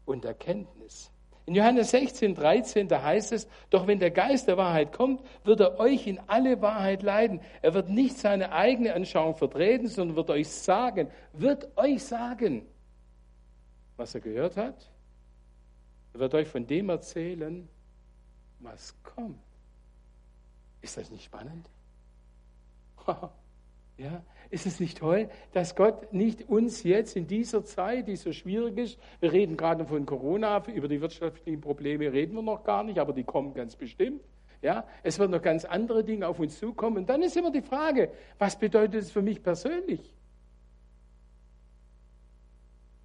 und 0.05 0.25
Erkenntnis. 0.25 1.11
In 1.47 1.55
Johannes 1.55 1.91
16, 1.91 2.35
13, 2.35 2.89
da 2.89 3.03
heißt 3.03 3.33
es, 3.33 3.49
doch 3.71 3.87
wenn 3.87 3.99
der 3.99 4.11
Geist 4.11 4.49
der 4.49 4.59
Wahrheit 4.59 4.93
kommt, 4.93 5.23
wird 5.45 5.61
er 5.61 5.81
euch 5.81 6.07
in 6.07 6.21
alle 6.27 6.61
Wahrheit 6.61 7.03
leiten. 7.03 7.41
Er 7.63 7.75
wird 7.75 7.89
nicht 7.89 8.19
seine 8.19 8.53
eigene 8.53 8.95
Anschauung 8.95 9.35
vertreten, 9.35 9.89
sondern 9.89 10.17
wird 10.17 10.31
euch 10.31 10.49
sagen, 10.49 11.11
wird 11.33 11.77
euch 11.77 12.05
sagen, 12.05 12.67
was 13.99 14.15
er 14.15 14.21
gehört 14.21 14.57
hat. 14.57 14.91
Er 16.15 16.21
wird 16.21 16.35
euch 16.35 16.49
von 16.49 16.67
dem 16.67 16.89
erzählen, 16.89 17.69
was 18.61 18.95
kommt. 19.03 19.39
Ist 20.81 20.97
das 20.97 21.11
nicht 21.11 21.25
spannend? 21.25 21.69
ja, 23.99 24.23
ist 24.51 24.67
es 24.67 24.81
nicht 24.81 24.99
toll, 24.99 25.29
dass 25.53 25.75
Gott 25.75 26.13
nicht 26.13 26.49
uns 26.49 26.83
jetzt 26.83 27.17
in 27.17 27.27
dieser 27.27 27.65
Zeit, 27.65 28.09
die 28.09 28.17
so 28.17 28.33
schwierig 28.33 28.79
ist, 28.79 28.99
wir 29.21 29.33
reden 29.33 29.57
gerade 29.57 29.85
von 29.85 30.07
Corona, 30.07 30.65
über 30.69 30.89
die 30.89 31.01
wirtschaftlichen 31.01 31.61
Probleme 31.61 32.13
reden 32.13 32.35
wir 32.35 32.43
noch 32.43 32.65
gar 32.65 32.85
nicht, 32.85 32.99
aber 32.99 33.13
die 33.13 33.25
kommen 33.25 33.55
ganz 33.55 33.77
bestimmt. 33.77 34.23
Ja, 34.61 34.85
es 35.05 35.19
wird 35.19 35.31
noch 35.31 35.43
ganz 35.43 35.65
andere 35.65 36.03
Dinge 36.03 36.27
auf 36.27 36.41
uns 36.41 36.59
zukommen. 36.59 36.99
Und 36.99 37.09
dann 37.09 37.23
ist 37.23 37.37
immer 37.37 37.53
die 37.53 37.63
Frage, 37.63 38.11
was 38.39 38.59
bedeutet 38.59 39.03
es 39.03 39.13
für 39.13 39.23
mich 39.23 39.43
persönlich? 39.43 40.13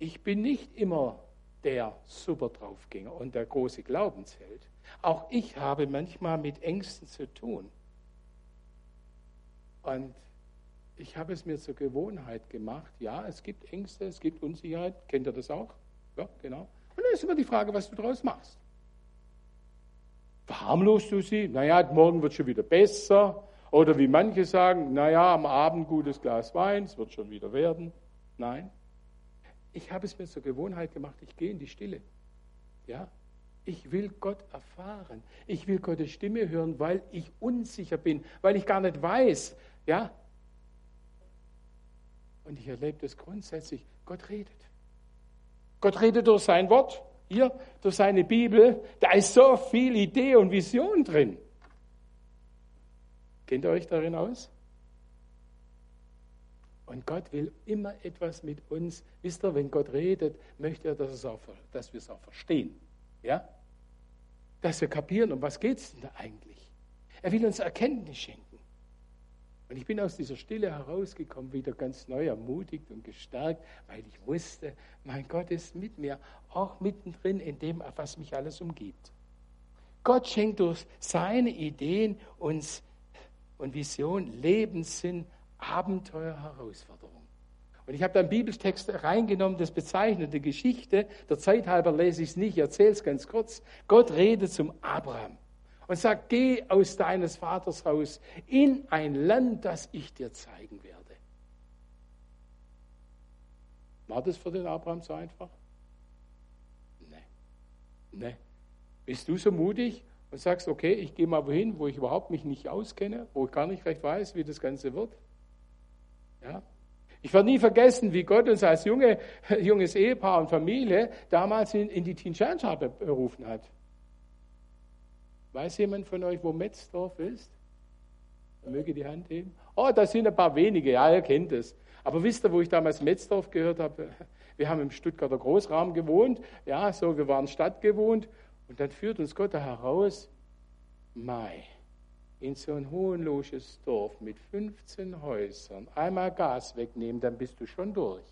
Ich 0.03 0.21
bin 0.21 0.41
nicht 0.41 0.75
immer 0.75 1.17
der 1.63 1.95
Superdraufgänger 2.07 3.15
und 3.15 3.35
der 3.35 3.45
große 3.45 3.83
Glaubensheld. 3.83 4.69
Auch 5.01 5.31
ich 5.31 5.55
habe 5.55 5.87
manchmal 5.87 6.37
mit 6.37 6.61
Ängsten 6.61 7.07
zu 7.07 7.33
tun. 7.33 7.69
Und 9.81 10.13
ich 10.97 11.15
habe 11.15 11.31
es 11.31 11.45
mir 11.45 11.57
zur 11.57 11.75
Gewohnheit 11.75 12.49
gemacht. 12.49 12.91
Ja, 12.99 13.25
es 13.25 13.43
gibt 13.43 13.71
Ängste, 13.71 14.03
es 14.03 14.19
gibt 14.19 14.43
Unsicherheit. 14.43 15.07
Kennt 15.07 15.25
ihr 15.25 15.31
das 15.31 15.49
auch? 15.49 15.73
Ja, 16.17 16.27
genau. 16.41 16.67
Und 16.97 16.97
dann 16.97 17.13
ist 17.13 17.23
immer 17.23 17.35
die 17.35 17.45
Frage, 17.45 17.73
was 17.73 17.89
du 17.89 17.95
daraus 17.95 18.23
machst. 18.23 18.59
Verharmlost 20.47 21.13
du 21.13 21.21
sie? 21.21 21.47
Naja, 21.47 21.81
morgen 21.93 22.21
wird 22.21 22.33
schon 22.33 22.47
wieder 22.47 22.63
besser. 22.63 23.41
Oder 23.71 23.97
wie 23.97 24.09
manche 24.09 24.43
sagen, 24.43 24.91
naja, 24.91 25.33
am 25.33 25.45
Abend 25.45 25.87
gutes 25.87 26.19
Glas 26.19 26.53
Wein, 26.53 26.83
es 26.83 26.97
wird 26.97 27.13
schon 27.13 27.29
wieder 27.29 27.53
werden. 27.53 27.93
Nein. 28.37 28.69
Ich 29.73 29.91
habe 29.91 30.05
es 30.05 30.17
mir 30.17 30.27
zur 30.27 30.43
Gewohnheit 30.43 30.93
gemacht, 30.93 31.15
ich 31.21 31.35
gehe 31.35 31.51
in 31.51 31.59
die 31.59 31.67
Stille. 31.67 32.01
Ja, 32.87 33.07
ich 33.65 33.91
will 33.91 34.09
Gott 34.19 34.43
erfahren. 34.51 35.23
Ich 35.47 35.67
will 35.67 35.79
Gottes 35.79 36.11
Stimme 36.11 36.47
hören, 36.49 36.79
weil 36.79 37.01
ich 37.11 37.31
unsicher 37.39 37.97
bin, 37.97 38.23
weil 38.41 38.55
ich 38.55 38.65
gar 38.65 38.81
nicht 38.81 39.01
weiß, 39.01 39.55
ja, 39.85 40.11
und 42.45 42.59
ich 42.59 42.67
erlebe 42.67 42.97
das 42.99 43.17
grundsätzlich. 43.17 43.85
Gott 44.05 44.29
redet. 44.29 44.57
Gott 45.79 46.01
redet 46.01 46.27
durch 46.27 46.43
sein 46.43 46.69
Wort, 46.69 47.01
hier, 47.29 47.57
durch 47.81 47.95
seine 47.95 48.23
Bibel. 48.23 48.83
Da 48.99 49.11
ist 49.11 49.33
so 49.33 49.55
viel 49.57 49.95
Idee 49.95 50.35
und 50.35 50.51
Vision 50.51 51.03
drin. 51.03 51.37
Kennt 53.45 53.65
ihr 53.65 53.71
euch 53.71 53.87
darin 53.87 54.15
aus? 54.15 54.49
Und 56.85 57.05
Gott 57.05 57.31
will 57.31 57.51
immer 57.65 57.93
etwas 58.03 58.43
mit 58.43 58.59
uns. 58.69 59.03
Wisst 59.21 59.43
ihr, 59.43 59.55
wenn 59.55 59.71
Gott 59.71 59.91
redet, 59.93 60.37
möchte 60.57 60.89
er, 60.89 60.95
dass, 60.95 61.23
auch, 61.25 61.39
dass 61.71 61.93
wir 61.93 61.99
es 61.99 62.09
auch 62.09 62.19
verstehen. 62.19 62.79
Ja? 63.21 63.47
Dass 64.61 64.81
wir 64.81 64.87
kapieren, 64.87 65.31
um 65.31 65.41
was 65.41 65.59
geht 65.59 65.77
es 65.77 65.91
denn 65.93 66.01
da 66.01 66.11
eigentlich? 66.17 66.71
Er 67.21 67.31
will 67.31 67.45
uns 67.45 67.59
Erkenntnis 67.59 68.17
schenken. 68.17 68.59
Und 69.69 69.77
ich 69.77 69.85
bin 69.85 69.99
aus 69.99 70.17
dieser 70.17 70.35
Stille 70.35 70.71
herausgekommen, 70.71 71.51
wieder 71.53 71.71
ganz 71.71 72.07
neu 72.07 72.27
ermutigt 72.27 72.91
und 72.91 73.03
gestärkt, 73.03 73.63
weil 73.87 74.03
ich 74.05 74.27
wusste, 74.27 74.73
mein 75.03 75.27
Gott 75.27 75.49
ist 75.49 75.73
mit 75.73 75.97
mir, 75.97 76.19
auch 76.49 76.79
mittendrin 76.79 77.39
in 77.39 77.57
dem, 77.57 77.81
was 77.95 78.17
mich 78.17 78.35
alles 78.35 78.61
umgibt. 78.61 79.11
Gott 80.03 80.27
schenkt 80.27 80.59
durch 80.59 80.85
seine 80.99 81.49
Ideen 81.49 82.19
uns 82.37 82.83
und 83.57 83.73
Vision, 83.73 84.27
Lebenssinn, 84.41 85.25
Abenteuer, 85.69 86.41
Herausforderung. 86.41 87.23
Und 87.85 87.93
ich 87.93 88.03
habe 88.03 88.13
da 88.13 88.21
einen 88.21 88.29
Bibeltext 88.29 89.03
reingenommen, 89.03 89.57
das 89.57 89.71
bezeichnete 89.71 90.39
Geschichte. 90.39 91.05
Der 91.29 91.37
Zeit 91.37 91.67
halber 91.67 91.91
lese 91.91 92.23
ich 92.23 92.29
es 92.29 92.37
nicht, 92.37 92.53
ich 92.53 92.59
erzähle 92.59 92.91
es 92.91 93.03
ganz 93.03 93.27
kurz. 93.27 93.61
Gott 93.87 94.11
redet 94.11 94.51
zum 94.51 94.73
Abraham 94.81 95.37
und 95.87 95.97
sagt, 95.97 96.29
geh 96.29 96.63
aus 96.69 96.95
deines 96.95 97.35
Vaters 97.35 97.83
Haus 97.83 98.21
in 98.47 98.85
ein 98.89 99.15
Land, 99.15 99.65
das 99.65 99.89
ich 99.91 100.13
dir 100.13 100.31
zeigen 100.31 100.81
werde. 100.83 100.99
War 104.07 104.21
das 104.21 104.37
für 104.37 104.51
den 104.51 104.65
Abraham 104.65 105.01
so 105.01 105.13
einfach? 105.13 105.49
Nee. 107.09 107.17
Nee. 108.11 108.35
Bist 109.05 109.27
du 109.27 109.37
so 109.37 109.51
mutig 109.51 110.05
und 110.31 110.37
sagst, 110.37 110.69
okay, 110.69 110.93
ich 110.93 111.15
gehe 111.15 111.27
mal 111.27 111.45
wohin, 111.45 111.77
wo 111.79 111.87
ich 111.87 111.97
überhaupt 111.97 112.31
mich 112.31 112.45
nicht 112.45 112.69
auskenne, 112.69 113.27
wo 113.33 113.45
ich 113.45 113.51
gar 113.51 113.67
nicht 113.67 113.85
recht 113.85 114.01
weiß, 114.03 114.35
wie 114.35 114.43
das 114.45 114.61
Ganze 114.61 114.93
wird? 114.93 115.17
Ja. 116.43 116.61
Ich 117.21 117.33
werde 117.33 117.49
nie 117.49 117.57
vergessen, 117.57 118.11
wie 118.11 118.23
Gott 118.23 118.49
uns 118.49 118.63
als 118.63 118.83
junge, 118.83 119.17
junges 119.59 119.95
Ehepaar 119.95 120.41
und 120.41 120.49
Familie 120.49 121.09
damals 121.29 121.73
in, 121.73 121.89
in 121.89 122.03
die 122.03 122.15
Tinschanscha 122.15 122.75
berufen 122.75 123.47
hat. 123.47 123.69
Weiß 125.53 125.77
jemand 125.77 126.07
von 126.07 126.23
euch, 126.23 126.43
wo 126.43 126.51
Metzdorf 126.51 127.17
ist? 127.19 127.51
Möge 128.65 128.93
die 128.93 129.05
Hand 129.05 129.29
heben. 129.29 129.53
Oh, 129.75 129.91
das 129.93 130.11
sind 130.11 130.27
ein 130.27 130.35
paar 130.35 130.55
wenige, 130.55 130.91
ja, 130.91 131.13
ihr 131.13 131.21
kennt 131.21 131.51
es. 131.51 131.75
Aber 132.03 132.21
wisst 132.23 132.43
ihr, 132.43 132.51
wo 132.51 132.61
ich 132.61 132.69
damals 132.69 133.01
Metzdorf 133.01 133.49
gehört 133.49 133.79
habe? 133.79 134.09
Wir 134.57 134.69
haben 134.69 134.81
im 134.81 134.91
Stuttgarter 134.91 135.37
Großraum 135.37 135.93
gewohnt, 135.95 136.39
ja, 136.67 136.93
so, 136.93 137.17
wir 137.17 137.27
waren 137.27 137.47
stadtgewohnt. 137.47 138.29
Und 138.67 138.79
dann 138.79 138.91
führt 138.91 139.19
uns 139.19 139.33
Gott 139.33 139.55
da 139.55 139.59
heraus, 139.59 140.29
Mai, 141.15 141.63
in 142.43 142.55
so 142.55 142.73
ein 142.73 142.91
hohenlogisches 142.91 143.79
Dorf 143.85 144.19
mit 144.19 144.37
15 144.51 145.21
Häusern, 145.21 145.87
einmal 145.95 146.29
Gas 146.31 146.75
wegnehmen, 146.75 147.21
dann 147.21 147.37
bist 147.37 147.59
du 147.59 147.65
schon 147.65 147.93
durch. 147.93 148.23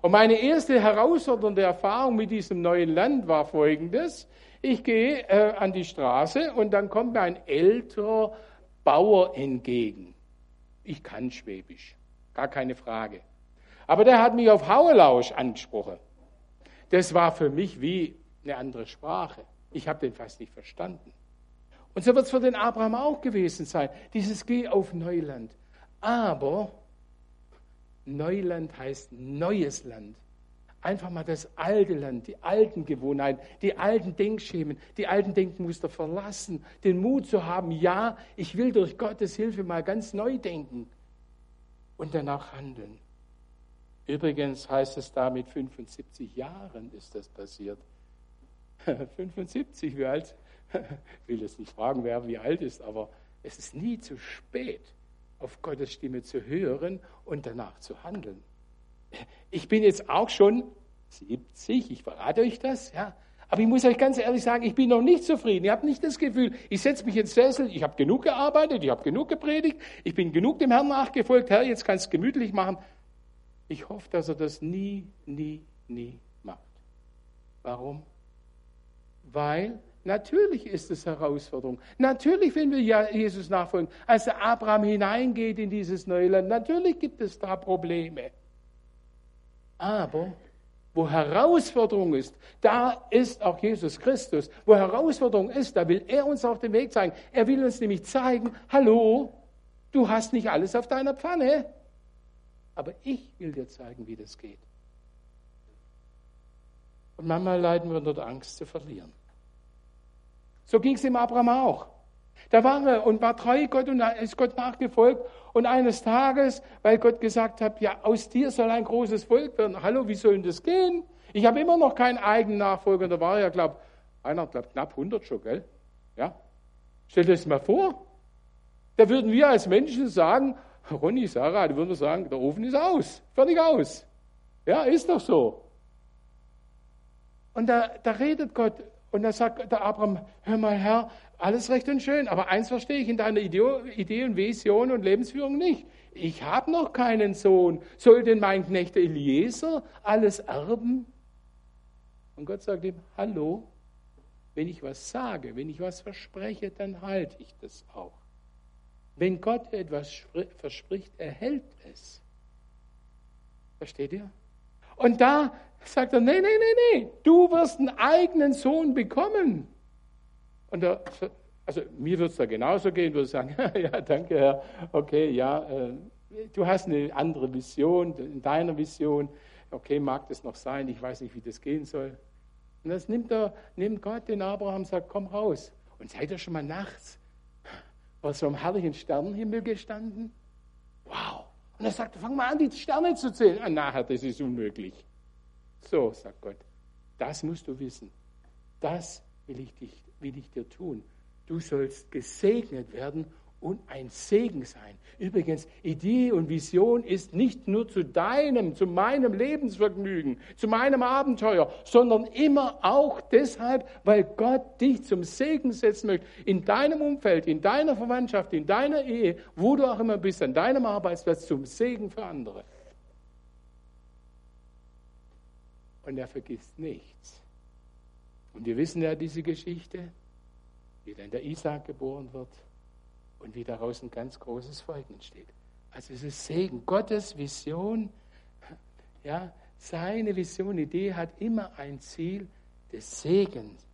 Und 0.00 0.10
meine 0.10 0.34
erste 0.34 0.80
herausfordernde 0.80 1.62
Erfahrung 1.62 2.16
mit 2.16 2.30
diesem 2.30 2.62
neuen 2.62 2.94
Land 2.94 3.28
war 3.28 3.44
folgendes. 3.44 4.26
Ich 4.62 4.82
gehe 4.82 5.28
äh, 5.28 5.54
an 5.56 5.72
die 5.72 5.84
Straße 5.84 6.52
und 6.54 6.70
dann 6.72 6.88
kommt 6.88 7.12
mir 7.12 7.20
ein 7.20 7.46
älterer 7.46 8.34
Bauer 8.82 9.36
entgegen. 9.36 10.14
Ich 10.84 11.02
kann 11.02 11.30
Schwäbisch, 11.30 11.96
gar 12.32 12.48
keine 12.48 12.74
Frage. 12.74 13.20
Aber 13.86 14.04
der 14.04 14.22
hat 14.22 14.34
mich 14.34 14.50
auf 14.50 14.68
Hauelausch 14.68 15.32
angesprochen. 15.32 15.98
Das 16.90 17.12
war 17.12 17.32
für 17.32 17.50
mich 17.50 17.80
wie 17.80 18.16
eine 18.42 18.56
andere 18.56 18.86
Sprache. 18.86 19.42
Ich 19.70 19.86
habe 19.86 20.00
den 20.00 20.14
fast 20.14 20.40
nicht 20.40 20.52
verstanden. 20.52 21.12
Und 21.94 22.02
so 22.02 22.14
wird 22.14 22.24
es 22.24 22.30
für 22.30 22.40
den 22.40 22.54
Abraham 22.54 22.94
auch 22.94 23.20
gewesen 23.20 23.66
sein. 23.66 23.88
Dieses 24.12 24.44
Geh 24.44 24.68
auf 24.68 24.92
Neuland. 24.92 25.56
Aber 26.00 26.72
Neuland 28.04 28.76
heißt 28.76 29.12
neues 29.12 29.84
Land 29.84 30.16
einfach 30.84 31.10
mal 31.10 31.24
das 31.24 31.48
alte 31.56 31.94
Land, 31.94 32.26
die 32.26 32.40
alten 32.42 32.84
Gewohnheiten, 32.84 33.40
die 33.62 33.76
alten 33.76 34.14
Denkschemen, 34.14 34.78
die 34.96 35.06
alten 35.06 35.34
Denkmuster 35.34 35.88
verlassen, 35.88 36.64
den 36.84 36.98
Mut 36.98 37.26
zu 37.26 37.44
haben, 37.44 37.70
ja, 37.70 38.18
ich 38.36 38.56
will 38.56 38.70
durch 38.70 38.98
Gottes 38.98 39.34
Hilfe 39.34 39.64
mal 39.64 39.82
ganz 39.82 40.12
neu 40.12 40.38
denken 40.38 40.88
und 41.96 42.14
danach 42.14 42.52
handeln. 42.52 42.98
Übrigens 44.06 44.68
heißt 44.68 44.98
es 44.98 45.10
da, 45.10 45.30
mit 45.30 45.48
75 45.48 46.36
Jahren 46.36 46.92
ist 46.92 47.14
das 47.14 47.28
passiert. 47.28 47.78
75, 48.84 49.96
wie 49.96 50.04
alt? 50.04 50.36
Ich 50.74 51.28
will 51.28 51.42
jetzt 51.42 51.58
nicht 51.58 51.72
fragen, 51.72 52.04
wer 52.04 52.26
wie 52.26 52.38
alt 52.38 52.62
ist, 52.62 52.82
aber 52.82 53.08
es 53.42 53.58
ist 53.58 53.74
nie 53.74 53.98
zu 53.98 54.18
spät, 54.18 54.94
auf 55.38 55.60
Gottes 55.62 55.92
Stimme 55.92 56.22
zu 56.22 56.44
hören 56.44 57.00
und 57.24 57.46
danach 57.46 57.78
zu 57.78 58.02
handeln. 58.02 58.42
Ich 59.50 59.68
bin 59.68 59.82
jetzt 59.82 60.08
auch 60.08 60.28
schon 60.28 60.64
70, 61.10 61.90
ich 61.90 62.02
verrate 62.02 62.40
euch 62.40 62.58
das, 62.58 62.92
ja. 62.92 63.14
Aber 63.48 63.60
ich 63.60 63.68
muss 63.68 63.84
euch 63.84 63.98
ganz 63.98 64.18
ehrlich 64.18 64.42
sagen, 64.42 64.64
ich 64.64 64.74
bin 64.74 64.88
noch 64.88 65.02
nicht 65.02 65.22
zufrieden. 65.22 65.66
Ihr 65.66 65.72
habt 65.72 65.84
nicht 65.84 66.02
das 66.02 66.18
Gefühl, 66.18 66.54
ich 66.70 66.80
setze 66.80 67.04
mich 67.04 67.16
ins 67.16 67.34
Sessel, 67.34 67.68
ich 67.70 67.82
habe 67.82 67.94
genug 67.94 68.22
gearbeitet, 68.22 68.82
ich 68.82 68.90
habe 68.90 69.02
genug 69.02 69.28
gepredigt, 69.28 69.80
ich 70.02 70.14
bin 70.14 70.32
genug 70.32 70.58
dem 70.58 70.70
Herrn 70.70 70.88
nachgefolgt, 70.88 71.50
Herr, 71.50 71.62
jetzt 71.62 71.84
kannst 71.84 72.06
du 72.06 72.10
gemütlich 72.10 72.52
machen. 72.52 72.78
Ich 73.68 73.88
hoffe, 73.88 74.08
dass 74.10 74.28
er 74.28 74.34
das 74.34 74.60
nie, 74.60 75.06
nie, 75.26 75.62
nie 75.88 76.18
macht. 76.42 76.58
Warum? 77.62 78.02
Weil 79.22 79.78
natürlich 80.04 80.66
ist 80.66 80.90
es 80.90 81.06
Herausforderung. 81.06 81.78
Natürlich, 81.98 82.54
wenn 82.54 82.70
wir 82.70 83.10
Jesus 83.12 83.48
nachfolgen, 83.50 83.88
als 84.06 84.28
Abraham 84.28 84.84
hineingeht 84.84 85.58
in 85.58 85.70
dieses 85.70 86.06
neue 86.06 86.28
Land, 86.28 86.48
natürlich 86.48 86.98
gibt 86.98 87.20
es 87.20 87.38
da 87.38 87.56
Probleme. 87.56 88.30
Aber 89.78 90.32
wo 90.94 91.10
Herausforderung 91.10 92.14
ist, 92.14 92.34
da 92.60 93.04
ist 93.10 93.42
auch 93.42 93.58
Jesus 93.60 93.98
Christus. 93.98 94.48
Wo 94.64 94.76
Herausforderung 94.76 95.50
ist, 95.50 95.76
da 95.76 95.86
will 95.88 96.04
er 96.06 96.24
uns 96.26 96.44
auf 96.44 96.60
den 96.60 96.72
Weg 96.72 96.92
zeigen. 96.92 97.12
Er 97.32 97.46
will 97.46 97.64
uns 97.64 97.80
nämlich 97.80 98.04
zeigen, 98.04 98.54
hallo, 98.68 99.32
du 99.90 100.08
hast 100.08 100.32
nicht 100.32 100.48
alles 100.48 100.76
auf 100.76 100.86
deiner 100.86 101.14
Pfanne. 101.14 101.66
aber 102.74 102.94
ich 103.02 103.30
will 103.38 103.52
dir 103.52 103.68
zeigen, 103.68 104.06
wie 104.06 104.16
das 104.16 104.36
geht. 104.36 104.58
Und 107.16 107.26
manchmal 107.26 107.60
leiden 107.60 107.90
wir 107.90 107.98
unter 107.98 108.14
der 108.14 108.26
Angst 108.26 108.56
zu 108.56 108.66
verlieren. 108.66 109.12
So 110.64 110.80
ging 110.80 110.94
es 110.94 111.02
dem 111.02 111.16
Abraham 111.16 111.48
auch. 111.48 111.86
Da 112.50 112.62
war 112.64 112.86
er 112.86 113.06
und 113.06 113.20
war 113.20 113.36
treu 113.36 113.66
Gott 113.68 113.88
und 113.88 114.00
ist 114.20 114.36
Gott 114.36 114.56
nachgefolgt. 114.56 115.24
Und 115.52 115.66
eines 115.66 116.02
Tages, 116.02 116.62
weil 116.82 116.98
Gott 116.98 117.20
gesagt 117.20 117.60
hat, 117.60 117.80
ja, 117.80 117.96
aus 118.02 118.28
dir 118.28 118.50
soll 118.50 118.70
ein 118.70 118.84
großes 118.84 119.24
Volk 119.24 119.56
werden. 119.56 119.82
Hallo, 119.82 120.08
wie 120.08 120.14
soll 120.14 120.34
denn 120.34 120.42
das 120.42 120.62
gehen? 120.62 121.04
Ich 121.32 121.46
habe 121.46 121.60
immer 121.60 121.76
noch 121.76 121.94
keinen 121.94 122.18
eigenen 122.18 122.58
Nachfolger. 122.58 123.08
Da 123.08 123.20
war 123.20 123.40
ja, 123.40 123.48
glaube 123.48 123.76
einer, 124.22 124.46
glaub, 124.46 124.70
knapp 124.70 124.90
100 124.90 125.24
schon, 125.24 125.42
gell? 125.42 125.64
Ja? 126.16 126.34
Stell 127.08 127.24
dir 127.24 127.32
das 127.32 127.46
mal 127.46 127.60
vor. 127.60 128.06
Da 128.96 129.08
würden 129.08 129.30
wir 129.30 129.48
als 129.48 129.66
Menschen 129.66 130.08
sagen, 130.08 130.56
Ronny, 130.90 131.26
Sarah, 131.26 131.68
da 131.68 131.76
würden 131.76 131.88
wir 131.88 131.96
sagen, 131.96 132.28
der 132.28 132.38
Ofen 132.38 132.64
ist 132.64 132.74
aus. 132.74 133.22
Fertig 133.34 133.58
aus. 133.58 134.06
Ja, 134.66 134.82
ist 134.84 135.08
doch 135.08 135.20
so. 135.20 135.62
Und 137.52 137.66
da, 137.66 137.88
da 138.02 138.12
redet 138.12 138.54
Gott 138.54 138.74
und 139.14 139.22
da 139.22 139.30
sagt 139.30 139.70
der 139.70 139.80
Abraham, 139.80 140.18
hör 140.42 140.58
mal 140.58 140.74
Herr, 140.74 141.08
alles 141.38 141.70
recht 141.70 141.88
und 141.88 142.02
schön, 142.02 142.26
aber 142.26 142.48
eins 142.48 142.66
verstehe 142.66 142.98
ich 142.98 143.08
in 143.08 143.16
deiner 143.16 143.38
Idee 143.38 144.24
und 144.24 144.34
Vision 144.34 144.90
und 144.90 145.04
Lebensführung 145.04 145.56
nicht. 145.56 145.86
Ich 146.14 146.42
habe 146.42 146.72
noch 146.72 146.92
keinen 146.92 147.32
Sohn. 147.32 147.80
Soll 147.96 148.24
denn 148.24 148.40
mein 148.40 148.66
Knecht 148.66 148.96
Eliezer 148.96 149.84
alles 150.02 150.40
erben? 150.40 151.06
Und 152.34 152.46
Gott 152.46 152.62
sagt 152.62 152.82
ihm, 152.82 152.96
hallo, 153.16 153.68
wenn 154.56 154.66
ich 154.66 154.82
was 154.82 155.10
sage, 155.10 155.54
wenn 155.54 155.68
ich 155.68 155.78
was 155.78 156.00
verspreche, 156.00 156.72
dann 156.72 157.00
halte 157.00 157.36
ich 157.38 157.54
das 157.60 157.84
auch. 157.94 158.18
Wenn 159.14 159.40
Gott 159.40 159.72
etwas 159.72 160.24
verspricht, 160.58 161.12
er 161.18 161.30
hält 161.30 161.62
es. 161.88 162.20
Versteht 163.78 164.12
ihr? 164.12 164.28
Und 164.96 165.20
da 165.20 165.52
sagt 165.86 166.12
er, 166.12 166.20
nee, 166.20 166.40
nee, 166.40 166.40
nee, 166.40 166.98
nee, 166.98 167.08
du 167.22 167.50
wirst 167.50 167.78
einen 167.78 167.90
eigenen 167.90 168.52
Sohn 168.52 168.94
bekommen. 168.94 169.68
Und 170.70 170.82
da, 170.82 171.00
also 171.66 171.82
mir 171.98 172.18
würde 172.18 172.30
es 172.30 172.36
da 172.36 172.46
genauso 172.46 172.92
gehen, 172.92 173.14
würde 173.14 173.26
sagen, 173.26 173.54
ja, 173.74 174.00
danke 174.00 174.38
Herr, 174.38 174.62
okay, 174.92 175.30
ja, 175.30 175.62
äh, 175.70 175.94
du 176.52 176.66
hast 176.66 176.86
eine 176.86 177.14
andere 177.14 177.52
Vision, 177.52 178.16
in 178.18 178.42
deiner 178.42 178.76
Vision, 178.76 179.28
okay, 179.70 180.00
mag 180.00 180.28
das 180.28 180.44
noch 180.44 180.54
sein, 180.54 180.88
ich 180.88 181.00
weiß 181.00 181.20
nicht, 181.20 181.34
wie 181.34 181.40
das 181.40 181.60
gehen 181.60 181.84
soll. 181.84 182.16
Und 182.82 182.90
das 182.90 183.08
nimmt, 183.08 183.30
er, 183.30 183.54
nimmt 183.76 184.02
Gott 184.02 184.28
den 184.28 184.42
Abraham 184.42 184.76
und 184.76 184.86
sagt, 184.86 185.08
komm 185.08 185.26
raus. 185.26 185.72
Und 185.98 186.10
seid 186.10 186.30
ihr 186.30 186.38
schon 186.38 186.52
mal 186.52 186.62
nachts 186.62 187.18
vor 188.20 188.34
so 188.34 188.46
einem 188.46 188.56
herrlichen 188.56 188.92
Sternenhimmel 188.92 189.62
gestanden? 189.62 190.32
Wow. 191.04 191.46
Und 191.78 191.86
er 191.86 191.92
sagt, 191.92 192.16
fang 192.16 192.36
mal 192.36 192.52
an, 192.52 192.58
die 192.58 192.70
Sterne 192.70 193.14
zu 193.14 193.32
zählen. 193.32 193.58
Ah, 193.62 193.68
nachher, 193.68 194.04
das 194.04 194.22
ist 194.22 194.40
unmöglich. 194.40 195.04
So, 195.90 196.12
sagt 196.12 196.40
Gott, 196.40 196.56
das 197.18 197.42
musst 197.42 197.68
du 197.68 197.78
wissen. 197.78 198.10
Das 198.80 199.22
will 199.46 199.60
ich, 199.60 199.74
dich, 199.74 200.02
will 200.20 200.36
ich 200.36 200.50
dir 200.50 200.68
tun. 200.68 201.02
Du 201.46 201.60
sollst 201.60 202.10
gesegnet 202.10 202.92
werden 202.92 203.26
und 203.60 203.80
ein 203.88 204.10
Segen 204.10 204.64
sein. 204.64 204.98
Übrigens, 205.18 205.66
Idee 205.82 206.32
und 206.32 206.50
Vision 206.50 207.02
ist 207.02 207.32
nicht 207.32 207.66
nur 207.66 207.88
zu 207.88 208.04
deinem, 208.04 208.74
zu 208.74 208.86
meinem 208.86 209.32
Lebensvergnügen, 209.32 210.38
zu 210.56 210.68
meinem 210.68 211.02
Abenteuer, 211.02 211.72
sondern 211.84 212.24
immer 212.26 212.78
auch 212.82 213.22
deshalb, 213.22 213.88
weil 214.04 214.24
Gott 214.24 214.80
dich 214.82 215.04
zum 215.04 215.24
Segen 215.24 215.72
setzen 215.72 216.08
möchte. 216.08 216.26
In 216.44 216.64
deinem 216.64 217.00
Umfeld, 217.00 217.46
in 217.46 217.62
deiner 217.62 217.96
Verwandtschaft, 217.96 218.52
in 218.52 218.66
deiner 218.66 219.02
Ehe, 219.02 219.38
wo 219.56 219.76
du 219.76 219.84
auch 219.84 219.98
immer 219.98 220.18
bist, 220.18 220.42
an 220.42 220.52
deinem 220.52 220.84
Arbeitsplatz, 220.84 221.46
zum 221.46 221.64
Segen 221.64 222.10
für 222.10 222.24
andere. 222.24 222.64
Und 226.06 226.18
er 226.18 226.28
vergisst 226.28 226.78
nichts. 226.78 227.40
Und 228.52 228.64
wir 228.66 228.76
wissen 228.76 229.02
ja 229.02 229.14
diese 229.14 229.42
Geschichte, 229.42 230.12
wie 231.04 231.14
dann 231.14 231.30
der 231.30 231.44
Isaac 231.44 231.86
geboren 231.86 232.32
wird 232.32 232.48
und 233.40 233.54
wie 233.54 233.64
daraus 233.64 234.02
ein 234.02 234.10
ganz 234.10 234.38
großes 234.38 234.80
Volk 234.82 235.08
entsteht. 235.10 235.48
Also 235.90 236.14
es 236.14 236.22
ist 236.22 236.44
Segen. 236.44 236.84
Gottes 236.86 237.36
Vision, 237.36 238.10
ja, 239.22 239.52
seine 239.76 240.34
Vision, 240.34 240.78
Idee 240.78 241.14
hat 241.14 241.40
immer 241.40 241.76
ein 241.78 242.00
Ziel 242.00 242.48
des 242.90 243.22
Segens. 243.22 243.86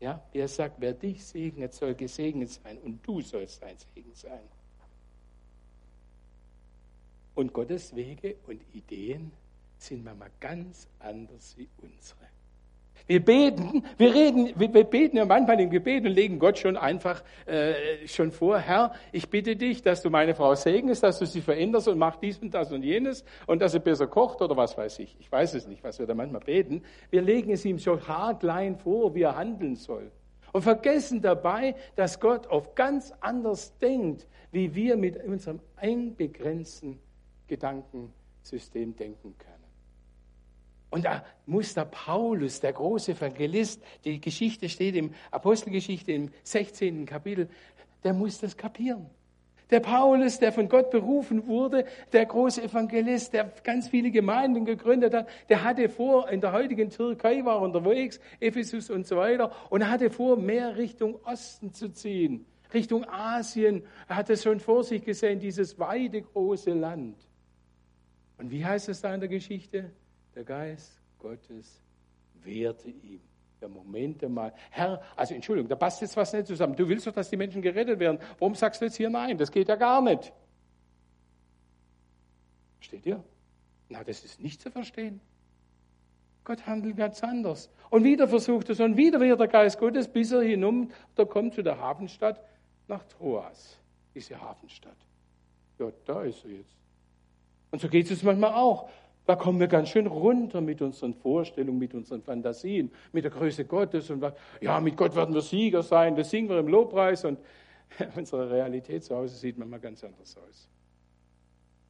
Ja, 0.00 0.22
er 0.32 0.48
sagt, 0.48 0.80
wer 0.80 0.94
dich 0.94 1.24
segnet, 1.24 1.74
soll 1.74 1.94
gesegnet 1.94 2.50
sein 2.50 2.78
und 2.78 3.06
du 3.06 3.20
sollst 3.20 3.62
ein 3.62 3.76
Segen 3.94 4.14
sein. 4.14 4.48
Und 7.34 7.52
Gottes 7.52 7.94
Wege 7.94 8.36
und 8.46 8.60
Ideen 8.74 9.32
sind 9.82 10.04
manchmal 10.04 10.30
ganz 10.40 10.88
anders 10.98 11.56
wie 11.56 11.68
unsere. 11.78 12.22
Wir 13.06 13.24
beten, 13.24 13.84
wir 13.98 14.14
reden, 14.14 14.52
wir 14.56 14.68
beten 14.84 15.16
ja 15.16 15.24
manchmal 15.24 15.60
im 15.60 15.70
Gebet 15.70 16.04
und 16.04 16.12
legen 16.12 16.38
Gott 16.38 16.58
schon 16.58 16.76
einfach 16.76 17.22
äh, 17.46 18.06
schon 18.06 18.30
vor, 18.30 18.58
Herr, 18.58 18.94
ich 19.10 19.28
bitte 19.28 19.56
dich, 19.56 19.82
dass 19.82 20.02
du 20.02 20.10
meine 20.10 20.34
Frau 20.34 20.54
segnest, 20.54 21.02
dass 21.02 21.18
du 21.18 21.26
sie 21.26 21.40
veränderst 21.40 21.88
und 21.88 21.98
mach 21.98 22.16
dies 22.16 22.38
und 22.38 22.54
das 22.54 22.70
und 22.70 22.82
jenes 22.82 23.24
und 23.46 23.60
dass 23.60 23.72
sie 23.72 23.80
besser 23.80 24.06
kocht 24.06 24.40
oder 24.40 24.56
was 24.56 24.78
weiß 24.78 25.00
ich. 25.00 25.16
Ich 25.18 25.30
weiß 25.30 25.54
es 25.54 25.66
nicht, 25.66 25.82
was 25.82 25.98
wir 25.98 26.06
da 26.06 26.14
manchmal 26.14 26.42
beten. 26.42 26.82
Wir 27.10 27.22
legen 27.22 27.50
es 27.50 27.64
ihm 27.64 27.78
schon 27.78 28.06
haarklein 28.06 28.76
vor, 28.76 29.14
wie 29.14 29.22
er 29.22 29.36
handeln 29.36 29.74
soll. 29.74 30.10
Und 30.52 30.62
vergessen 30.62 31.22
dabei, 31.22 31.74
dass 31.96 32.20
Gott 32.20 32.46
oft 32.46 32.76
ganz 32.76 33.12
anders 33.20 33.76
denkt, 33.78 34.26
wie 34.52 34.74
wir 34.74 34.96
mit 34.96 35.22
unserem 35.24 35.60
eng 35.80 36.14
begrenzten 36.14 36.98
Gedankensystem 37.48 38.94
denken 38.94 39.34
können. 39.38 39.51
Und 40.92 41.06
da 41.06 41.24
muss 41.46 41.72
der 41.72 41.86
Paulus, 41.86 42.60
der 42.60 42.74
große 42.74 43.12
Evangelist, 43.12 43.82
die 44.04 44.20
Geschichte 44.20 44.68
steht 44.68 44.94
im 44.94 45.14
Apostelgeschichte 45.30 46.12
im 46.12 46.30
16. 46.44 47.06
Kapitel, 47.06 47.48
der 48.04 48.12
muss 48.12 48.40
das 48.40 48.58
kapieren. 48.58 49.06
Der 49.70 49.80
Paulus, 49.80 50.38
der 50.38 50.52
von 50.52 50.68
Gott 50.68 50.90
berufen 50.90 51.46
wurde, 51.46 51.86
der 52.12 52.26
große 52.26 52.64
Evangelist, 52.64 53.32
der 53.32 53.50
ganz 53.64 53.88
viele 53.88 54.10
Gemeinden 54.10 54.66
gegründet 54.66 55.14
hat, 55.14 55.30
der 55.48 55.64
hatte 55.64 55.88
vor, 55.88 56.28
in 56.28 56.42
der 56.42 56.52
heutigen 56.52 56.90
Türkei 56.90 57.42
war 57.42 57.62
unterwegs, 57.62 58.20
Ephesus 58.38 58.90
und 58.90 59.06
so 59.06 59.16
weiter, 59.16 59.50
und 59.70 59.80
er 59.80 59.88
hatte 59.88 60.10
vor, 60.10 60.36
mehr 60.36 60.76
Richtung 60.76 61.18
Osten 61.24 61.72
zu 61.72 61.88
ziehen, 61.88 62.44
Richtung 62.74 63.08
Asien. 63.08 63.82
Er 64.08 64.16
hatte 64.16 64.36
schon 64.36 64.60
vor 64.60 64.84
sich 64.84 65.02
gesehen, 65.02 65.40
dieses 65.40 65.78
weite, 65.78 66.20
große 66.20 66.74
Land. 66.74 67.16
Und 68.36 68.50
wie 68.50 68.62
heißt 68.62 68.90
es 68.90 69.00
da 69.00 69.14
in 69.14 69.20
der 69.20 69.30
Geschichte? 69.30 69.90
Der 70.34 70.44
Geist 70.44 71.00
Gottes 71.18 71.80
wehrte 72.42 72.88
ihm. 72.90 73.20
Der 73.60 73.68
Moment 73.68 74.24
einmal. 74.24 74.52
Herr, 74.70 75.00
also 75.14 75.34
Entschuldigung, 75.34 75.68
da 75.68 75.76
passt 75.76 76.00
jetzt 76.00 76.16
was 76.16 76.32
nicht 76.32 76.48
zusammen. 76.48 76.74
Du 76.74 76.88
willst 76.88 77.06
doch, 77.06 77.12
dass 77.12 77.30
die 77.30 77.36
Menschen 77.36 77.62
gerettet 77.62 78.00
werden. 78.00 78.18
Warum 78.40 78.56
sagst 78.56 78.80
du 78.80 78.86
jetzt 78.86 78.96
hier 78.96 79.08
nein? 79.08 79.38
Das 79.38 79.52
geht 79.52 79.68
ja 79.68 79.76
gar 79.76 80.02
nicht. 80.02 80.32
Versteht 82.78 83.06
ihr? 83.06 83.22
Na, 83.88 84.02
das 84.02 84.24
ist 84.24 84.40
nicht 84.40 84.60
zu 84.60 84.70
verstehen. 84.70 85.20
Gott 86.44 86.66
handelt 86.66 86.96
ganz 86.96 87.22
anders. 87.22 87.70
Und 87.90 88.02
wieder 88.04 88.26
versucht 88.26 88.68
es 88.70 88.80
und 88.80 88.96
wieder 88.96 89.20
wird 89.20 89.38
der 89.38 89.48
Geist 89.48 89.78
Gottes, 89.78 90.08
bis 90.08 90.32
er 90.32 90.42
hinum, 90.42 90.90
da 91.14 91.24
kommt 91.24 91.54
zu 91.54 91.62
der 91.62 91.78
Hafenstadt 91.78 92.42
nach 92.88 93.04
Troas, 93.04 93.78
diese 94.14 94.40
Hafenstadt. 94.40 94.96
Ja, 95.78 95.92
da 96.04 96.22
ist 96.22 96.44
er 96.44 96.50
jetzt. 96.50 96.76
Und 97.70 97.80
so 97.80 97.88
geht 97.88 98.10
es 98.10 98.22
manchmal 98.22 98.54
auch. 98.54 98.90
Da 99.24 99.36
kommen 99.36 99.60
wir 99.60 99.68
ganz 99.68 99.88
schön 99.90 100.08
runter 100.08 100.60
mit 100.60 100.82
unseren 100.82 101.14
Vorstellungen, 101.14 101.78
mit 101.78 101.94
unseren 101.94 102.22
Fantasien, 102.22 102.90
mit 103.12 103.24
der 103.24 103.30
Größe 103.30 103.64
Gottes 103.64 104.10
und 104.10 104.24
ja, 104.60 104.80
mit 104.80 104.96
Gott 104.96 105.14
werden 105.14 105.34
wir 105.34 105.42
Sieger 105.42 105.82
sein, 105.82 106.16
das 106.16 106.30
singen 106.30 106.48
wir 106.48 106.58
im 106.58 106.68
Lobpreis 106.68 107.24
und 107.24 107.38
unsere 108.16 108.50
Realität 108.50 109.04
zu 109.04 109.14
Hause 109.14 109.36
sieht 109.36 109.58
manchmal 109.58 109.78
ganz 109.78 110.02
anders 110.02 110.36
aus. 110.36 110.68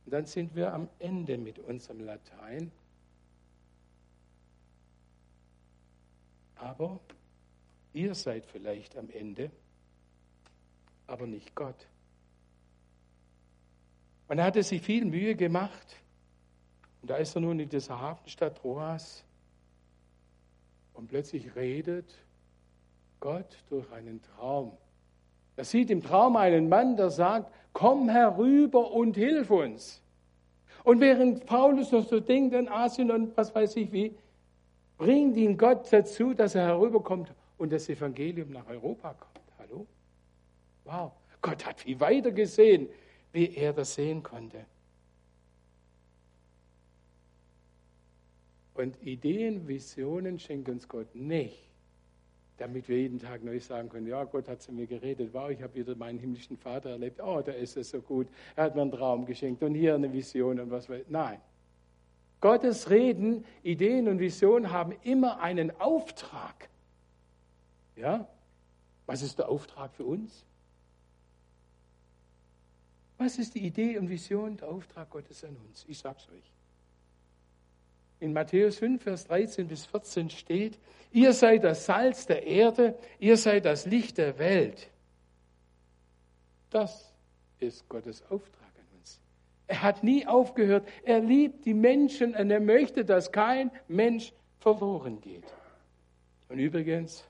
Und 0.05 0.13
dann 0.13 0.27
sind 0.27 0.55
wir 0.55 0.75
am 0.75 0.89
Ende 0.99 1.39
mit 1.39 1.59
unserem 1.59 2.01
Latein. 2.01 2.71
Aber 6.57 7.01
ihr 7.95 8.15
seid 8.15 8.45
vielleicht 8.45 8.97
am 8.97 9.09
Ende, 9.11 9.51
aber 11.07 11.27
nicht 11.27 11.55
Gott. 11.55 11.87
Er 14.29 14.45
hatte 14.45 14.63
sich 14.63 14.81
viel 14.81 15.05
Mühe 15.05 15.35
gemacht 15.35 16.02
und 17.03 17.11
da 17.11 17.17
ist 17.17 17.35
er 17.35 17.41
nun 17.41 17.59
in 17.59 17.69
dieser 17.69 18.01
Hafenstadt 18.01 18.59
Troas 18.59 19.25
und 20.95 21.09
plötzlich 21.09 21.55
redet 21.57 22.15
Gott 23.19 23.57
durch 23.69 23.91
einen 23.93 24.23
Traum. 24.23 24.73
Er 25.57 25.65
sieht 25.65 25.91
im 25.91 26.03
Traum 26.03 26.37
einen 26.37 26.69
Mann, 26.69 26.97
der 26.97 27.11
sagt, 27.11 27.53
komm 27.73 28.09
herüber 28.09 28.93
und 28.93 29.17
hilf 29.17 29.51
uns. 29.51 30.01
Und 30.85 31.01
während 31.01 31.47
Paulus 31.47 31.93
noch 31.93 32.07
so 32.07 32.21
denkt 32.21 32.55
an 32.55 32.69
Asien 32.69 33.11
und 33.11 33.37
was 33.37 33.55
weiß 33.55 33.77
ich 33.77 33.93
wie, 33.93 34.17
bringt 34.97 35.37
ihn 35.37 35.59
Gott 35.59 35.93
dazu, 35.93 36.35
dass 36.35 36.55
er 36.55 36.67
herüberkommt 36.67 37.33
und 37.59 37.73
das 37.73 37.89
Evangelium 37.89 38.51
nach 38.51 38.67
Europa 38.69 39.15
kommt. 39.15 39.53
Hallo? 39.59 39.87
Wow. 40.85 41.13
Gott 41.41 41.67
hat 41.67 41.81
viel 41.81 41.99
weiter 41.99 42.31
gesehen, 42.31 42.89
wie 43.33 43.55
er 43.55 43.73
das 43.73 43.95
sehen 43.95 44.23
konnte. 44.23 44.65
Und 48.75 49.01
Ideen, 49.03 49.69
Visionen 49.69 50.39
schenkt 50.39 50.69
uns 50.69 50.89
Gott 50.89 51.15
nicht, 51.15 51.59
damit 52.57 52.89
wir 52.89 52.99
jeden 52.99 53.19
Tag 53.19 53.45
neu 53.45 53.61
sagen 53.61 53.89
können, 53.89 54.07
ja, 54.07 54.25
Gott 54.25 54.49
hat 54.49 54.63
zu 54.63 54.73
mir 54.73 54.87
geredet, 54.87 55.31
wow, 55.33 55.51
ich 55.51 55.63
habe 55.63 55.75
wieder 55.75 55.95
meinen 55.95 56.19
himmlischen 56.19 56.57
Vater 56.57 56.91
erlebt, 56.91 57.21
oh, 57.23 57.43
da 57.43 57.53
ist 57.53 57.77
es 57.77 57.91
so 57.91 58.01
gut, 58.01 58.29
er 58.57 58.65
hat 58.65 58.75
mir 58.75 58.83
einen 58.83 58.93
Traum 58.93 59.27
geschenkt 59.27 59.63
und 59.63 59.75
hier 59.75 59.95
eine 59.95 60.13
Vision 60.13 60.59
und 60.59 60.71
was 60.71 60.89
weiß 60.89 61.05
Nein. 61.09 61.39
Gottes 62.41 62.91
Reden, 62.91 63.45
Ideen 63.63 64.09
und 64.09 64.19
Visionen 64.19 64.73
haben 64.73 64.93
immer 65.03 65.41
einen 65.41 65.71
Auftrag. 65.81 66.69
Ja? 67.95 68.27
Was 69.07 69.23
ist 69.23 69.39
der 69.39 69.49
Auftrag 69.49 69.95
für 69.95 70.05
uns? 70.05 70.45
Was 73.19 73.39
ist 73.39 73.55
die 73.55 73.65
Idee 73.65 73.97
und 73.99 74.09
Vision, 74.09 74.57
der 74.57 74.69
Auftrag 74.69 75.09
Gottes 75.11 75.45
an 75.45 75.57
uns? 75.69 75.85
Ich 75.87 75.99
sage 75.99 76.17
es 76.19 76.29
euch. 76.31 76.52
In 78.23 78.33
Matthäus 78.33 78.79
5, 78.79 79.03
Vers 79.03 79.27
13 79.27 79.67
bis 79.67 79.85
14 79.85 80.31
steht, 80.31 80.79
ihr 81.11 81.33
seid 81.33 81.65
das 81.65 81.87
Salz 81.87 82.25
der 82.25 82.47
Erde, 82.47 82.97
ihr 83.19 83.37
seid 83.37 83.65
das 83.65 83.85
Licht 83.85 84.17
der 84.17 84.39
Welt. 84.39 84.89
Das 86.71 87.13
ist 87.59 87.89
Gottes 87.89 88.23
Auftrag 88.31 88.71
an 88.79 88.97
uns. 88.97 89.21
Er 89.67 89.83
hat 89.83 90.05
nie 90.05 90.25
aufgehört. 90.25 90.87
Er 91.03 91.19
liebt 91.19 91.65
die 91.65 91.75
Menschen 91.75 92.37
und 92.37 92.49
er 92.49 92.61
möchte, 92.61 93.05
dass 93.05 93.33
kein 93.33 93.73
Mensch 93.89 94.33
verloren 94.61 95.21
geht. 95.21 95.53
Und 96.49 96.61
übrigens, 96.61 97.25